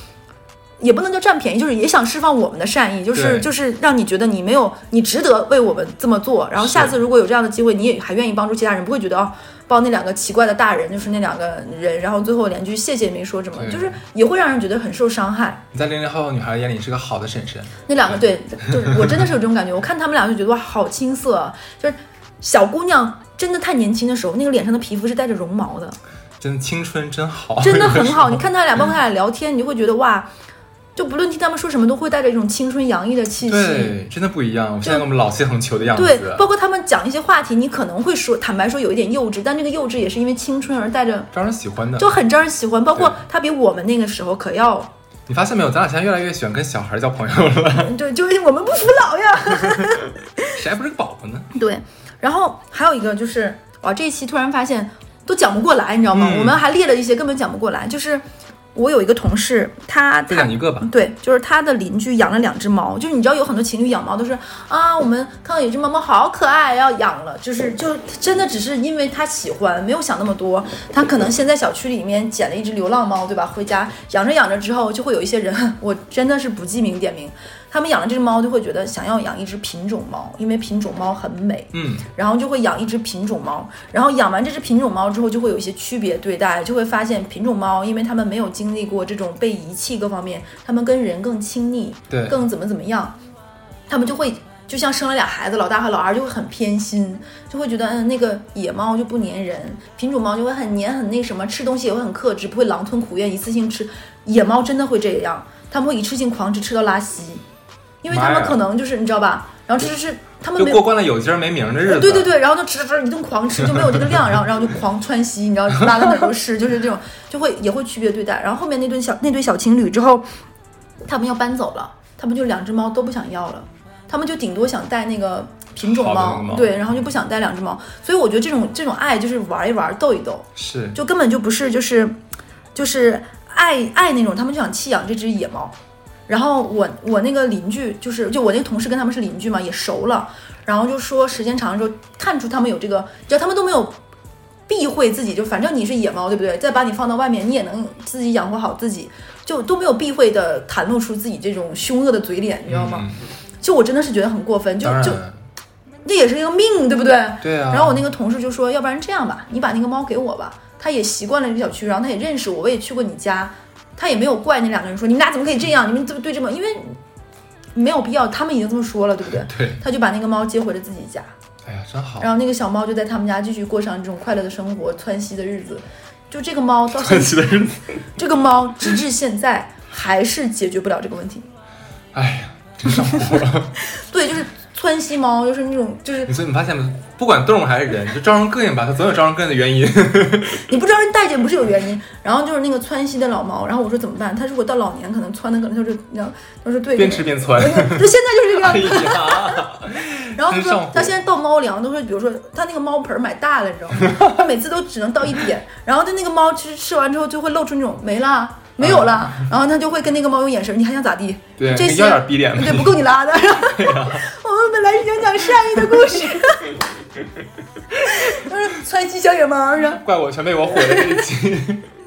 [0.80, 9.32] 也不能叫占便宜，就是也想释放我们的善意，就是就是让你觉得你没有你值得为我们这么做，然后下次如果有这样的机会，你也还愿意帮助其他人，不会觉得哦。
[9.68, 15.60] 帮那两个奇怪的大人，就是那两个人，然后最后连句谢谢也没说，什么就是也会让人觉得很受伤害。
[15.72, 17.60] 你在零零后女孩眼里是个好的婶婶。
[17.88, 18.40] 那两个对，
[18.72, 19.74] 就是我真的是有这种感觉。
[19.74, 21.52] 我看他们俩就觉得哇，好青涩，
[21.82, 21.94] 就是
[22.40, 25.90] 小姑娘真的太年轻的时候，那个脸上的皮肤是带着绒毛的。
[26.38, 28.30] 真的青春真好，真的很好。
[28.30, 30.24] 你看他俩，包括他俩聊天，你就会觉得哇，
[30.97, 33.51] 就不论听他们说什么，都会带着一种青春洋溢的气息。
[33.51, 34.74] 对，真的不一样。
[34.74, 41.99] 我现在跟我们老气横秋的样子，对，包括他们讲一些话题，你可能会说，坦白说有一点幼稚，但这个幼稚也是因为青春而带着，招人喜欢的。
[41.99, 42.82] 就很招人喜欢。
[42.82, 44.82] 包括他比我们那个时候可要，
[45.26, 45.70] 你发现没有？
[45.70, 49.38] 咱俩现在越来越喜欢跟小孩交朋友了，对，就是我们不服老呀。
[50.59, 51.38] 谁还不是个宝宝呢？
[51.61, 51.78] 对，
[52.20, 54.90] 然后还有一个就是，哇，这一期突然发现
[55.26, 56.30] 都讲不过来，你知道吗？
[56.32, 57.86] 嗯我们还列了一些根本讲不过来。
[57.86, 58.18] 就是
[58.76, 60.86] 我有一个同事，他再他讲一个吧。
[60.92, 70.64] 对，就是他的邻居养了两只猫，就是你知道有很多情侣养猫都是啊，我们看到有只猫猫好可爱，要养了，就是就真的只是因为他喜欢，没有想那么多。
[70.92, 73.46] 他可能先在小区里面捡了一只流浪猫，对吧？
[73.46, 77.30] 回家养着养着之后，就会有一些人， 我真的是不记名点名，
[77.76, 81.68] 他们养了这只猫就会觉得想要养一只品种猫，因为品种猫很美。
[81.72, 93.14] 嗯，然后就会养一只品种猫，然后养完这只品种猫之后，就会有一些区别对待，就会发现品种猫，因为它们没有经历过这种被遗弃各方面，它们跟人更亲密，对，更怎么怎么样，
[93.90, 94.34] 他们就会
[94.66, 97.18] 就像生了俩孩子，老大和老二就会很偏心，
[97.50, 103.86] 就会觉得嗯那个野猫就不粘人，品种猫就会很粘很那什么，吃东西也会很克制，不会狼吞虎咽一次性吃。
[104.24, 107.22] 野猫真的会这样，他们会一次性狂吃吃到拉稀，
[108.07, 111.98] 因为他们可能就是你知道吧，然后吃吃吃，他们就没有过惯了有今儿没名儿的日子。
[111.98, 116.96] 对对对，然后就吃吃一顿狂吃，就没有这个量，然后然后就狂窜稀，你知道拉的哪儿都是，就是这种
[117.28, 118.40] 就会也会区别对待。
[118.44, 120.22] 然后后面那对小那对小情侣之后，
[121.09, 123.64] 他们要搬走了，他们就两只猫都不想要了，
[124.09, 125.44] 他们就顶多想带那个
[125.74, 127.76] 品种猫对，然后就不想带两只猫。
[128.04, 132.09] 所以我觉得这种这种爱就是玩一玩，逗一逗，是就根本就不是就是
[132.72, 133.20] 就是
[133.52, 135.68] 爱爱那种，他们就想弃养这只野猫。
[136.26, 140.28] 然后我我那个邻居就是就我那个同事跟他们是邻居嘛，也熟了，
[140.64, 143.92] 然后就说时间长了之后看出他们有这个，只要他们都没有
[144.66, 146.56] 避讳自己，就反正你是野猫对不对？
[146.58, 149.10] 再把你放到外面，你也能自己养活好自己，
[149.44, 152.98] 就都没有避讳的袒露出自己这种凶恶的嘴脸，你知道吗？
[153.02, 153.10] 嗯
[153.58, 155.10] 就我真的是觉得很过分，就就
[156.06, 157.12] 这也是一个命，对不对？
[157.42, 157.72] 对啊。
[157.74, 160.54] 然后我那个同事就说，要不然这样吧，你把那个猫给我吧。
[160.78, 163.52] 他也习惯了这个小区，然后他也认识我，我也去过你家，
[163.97, 166.68] 他也没有怪那两个人说你们俩怎么可以这样，你们怎么对这么，因为
[167.74, 169.44] 没有必要，他们已经这么说了，对不对？
[169.57, 171.22] 对，他就把那个猫接回了自己家，
[171.66, 172.22] 哎呀，真好。
[172.22, 175.80] 然后那个小猫就在他们家继续过上这种快乐的生活，窜稀的日子。
[176.28, 177.72] 就这个猫到现可惜的日子。
[178.18, 181.40] 这个猫直至现在还是解决不了这个问题。
[182.12, 183.38] 哎呀，真上火。
[184.11, 184.44] 对，就是
[184.76, 186.84] 窜稀猫，就是那种就是你所以你发现没？
[187.18, 189.88] 不管动物还是人，就招人膈应吧，它总有招人膈应的原因。
[190.68, 194.36] 你不知道人待见不是有原因，然后就是那个窜稀的老猫，然后我说怎么办？
[194.36, 196.30] 它如果到老年可能窜的可能就是你知道，
[196.62, 197.58] 他说对，边吃边窜。
[197.64, 199.04] 就现在就是这个样哎子。
[199.06, 199.70] 呀，
[200.36, 203.84] 然后说他现在倒猫粮都说，比如说他那个猫盆买大了，你知
[204.20, 204.34] 道吗？
[204.36, 208.46] 他每次都只能倒一点，然后他那个猫其实吃完之后就会露出那种没啦。
[208.76, 211.34] 没有了，然后他就会跟那个猫用眼神，你还想咋地？
[211.58, 212.62] 对，这些你要点逼脸吧。
[212.62, 213.32] 对不够你拉的。
[213.32, 216.28] 我们本来是想讲善意的故事，
[218.50, 219.94] 他说窜稀小野猫是吧？
[220.04, 221.66] 怪我全被我毁了这一期。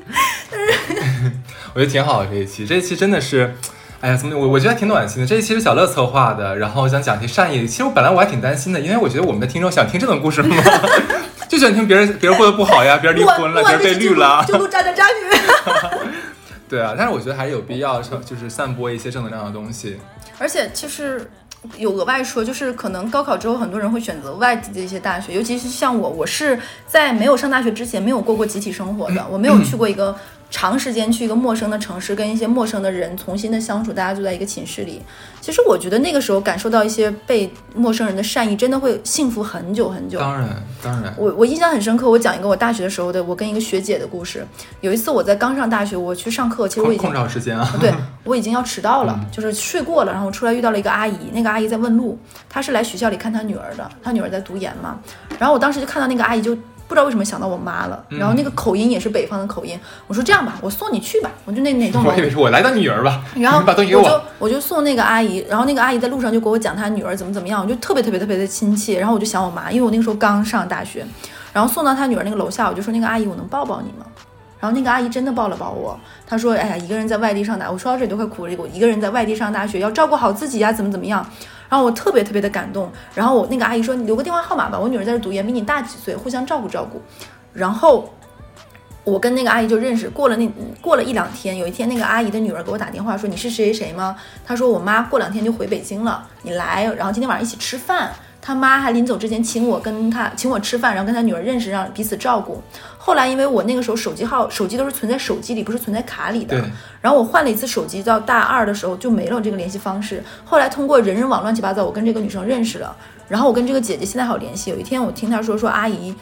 [1.73, 3.55] 我觉得挺好的这一期，这一期真的是，
[4.01, 5.27] 哎呀，怎么我我觉得还挺暖心的。
[5.27, 7.67] 这一期是小乐策划的，然后想讲一些善意。
[7.67, 10.55] 其实我本来我还挺担心的，因为我觉得我们的听众想听这种故事吗？
[11.47, 14.45] 就喜欢听别人别人过得不好呀，别人离婚了，别人被绿了。
[14.47, 14.98] 就录渣男渣女。
[16.69, 19.97] 对啊，但是我觉得还是有必要，就是散播一些正能量的东西。
[20.37, 21.29] 而且其实
[21.77, 26.57] 有额外说，就是可能高考之后，很多人会选择外地的一些大学，尤其是像我，我是
[26.87, 30.15] 在没有上大学之前没有过过集体生活的， 我没有去过一个
[30.49, 35.01] 长时间去一个陌生的城市，跟一些陌生的人重新的相处，大家就在一个寝室里。
[35.39, 40.19] 其实我觉得那个时候感受到一些被陌生人的善意，真的会幸福很久很久。
[40.19, 40.49] 当然，
[40.83, 44.45] 当然，我我印象很深刻，我讲一个我大学的时候的我跟一个学姐的故事。
[44.81, 47.77] 有一次我在刚上大学，我去上课，其实我已经控控制好时间啊。
[47.79, 47.93] 对
[48.23, 52.17] 我已经要迟到了，就是睡过了，然后我出来遇到了一个阿姨，那个阿姨在问路，
[52.49, 54.99] 她是来学校里看她女儿的，她女儿在读研嘛，
[55.37, 56.57] 然后我当时就看到那个阿姨就。
[56.89, 59.79] 不知道为什么想到我妈了，然后那个口音也是北方的口音。
[60.07, 68.99] 我说这样吧，我送你去吧，我就那哪栋楼我以为是我来当女儿吧，然后 把东西给我就我就送那个阿姨，然后那个阿姨在路上就给我讲她女儿怎么怎么样，我就特别特别特别的亲切。
[68.99, 71.05] 然后我就想我妈，因为我那个时候刚上大学，
[71.53, 74.05] 然后送到她女儿那个楼下，我就说那个阿姨，我能抱抱你吗？
[74.59, 78.53] 然后那个阿姨真的抱了抱我，她说：“哎呀，一个人在外地上大，我说到这里都快哭了。
[78.57, 81.25] 我一个人在外地上大学，要照顾好自己呀，怎么怎么样。”
[81.69, 82.91] 然后我特别特别的感动。
[83.13, 87.01] 然后我那个阿姨说：“你留个电话号码吧，我女儿在这读研，比你大几岁，互相照顾照顾。”
[87.53, 88.11] 然后
[89.03, 90.51] 我跟那个阿姨就认识，过了那
[90.81, 98.11] 过了一两天，有一天那个阿姨的女儿给我打电话说：“你是谁谁谁吗？”她说：“我妈过两天就回北京了，你来，然后今天晚上一起吃饭。”
[98.41, 102.63] 他妈还临走之前请我跟他请我吃饭，然后跟他女儿认识，让彼此照顾。
[103.09, 106.69] 后来因为我那个时候手机号手机都是存在手机里，不是存在卡里的对。
[107.01, 110.23] 然后我换了一次手机，到大二的时候就没了这个联系方式。
[110.45, 112.95] 后来通过人人网乱七八糟，我跟这个女生认识了。
[113.27, 114.69] 然后我跟这个姐姐现在还有联系。
[114.69, 116.13] 有一天我听她说说阿姨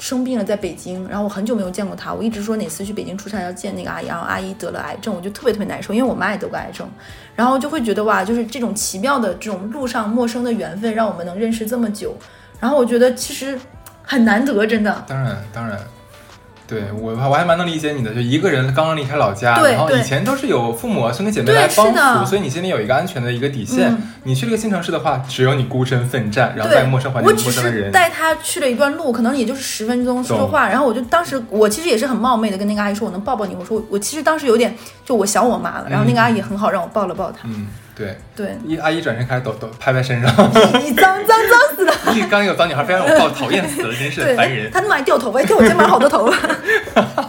[0.00, 2.12] 生病了，在北京，然后我很久没有见过她。
[2.12, 6.88] 我一直说哪次去北京出差要见那个阿姨，然后阿姨得了癌症，我就特别特别难受，因为我妈也得过癌症。
[7.36, 12.16] 然后就会觉得哇，就是这种奇妙的这种路上陌生的缘分，让我们能认识这么久。
[12.58, 13.58] 然后我觉得其实
[14.02, 15.04] 很难得，真的。
[15.08, 15.78] 当然，当然，
[16.72, 18.14] 对我我还蛮能理解你的。
[18.14, 23.92] 就一个人刚刚离开老家，然后以前都是有父母啊兄弟姐妹对来帮扶，所以你心里有一个安全的一个底线。
[23.92, 27.90] 嗯你去这个新城市的话，只有你孤身奋战，然后在陌生环境、陌生的人。
[27.90, 33.56] 带他去了一段路，可能也就是十分钟说说话，然后我就当时我其实也是很冒昧的跟那个阿姨说，我能抱抱你。
[33.58, 34.72] 我说我我其实当时有点
[35.04, 37.38] 就我想我妈了，然后那个阿姨很好，让我抱了抱她。
[37.46, 37.66] 嗯，
[37.96, 38.16] 对。
[38.34, 40.30] 对，一阿姨转身开始抖抖拍拍身上，
[40.82, 41.92] 你脏脏脏死了。
[42.14, 44.70] 一 刚刚有脏女孩非常让我抱，讨厌死了，真是烦人，。
[44.70, 46.48] 她那么爱掉头发，掉我肩膀好多头发。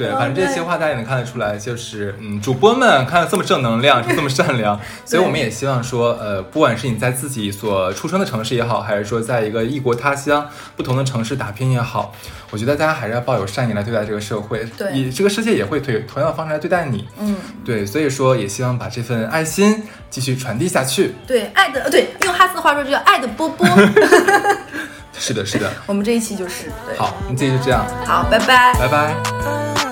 [0.00, 12.14] 对，哦反正这些话大家也能看得出来，就是嗯，主播们看这么正能量，这么善良， 所以我们也希望说，呃，不管是你在自己所出生的城市也好，还是说在一个异国他乡、不同的城市打拼也好，
[12.50, 17.06] 我觉得大家还是要抱有善意来对待这个社会，对以这个世界也会推同样的方式来对待你。
[17.18, 21.14] 嗯，对，所以说也希望把这份爱心继续传递下去。
[21.26, 23.66] 对，爱的对，用哈斯的话说就叫爱的波波。
[25.12, 25.70] 是的，是的。
[25.84, 28.72] 我们这一期就是对，好，那这期就这样，好，拜拜。
[28.74, 29.89] 拜拜。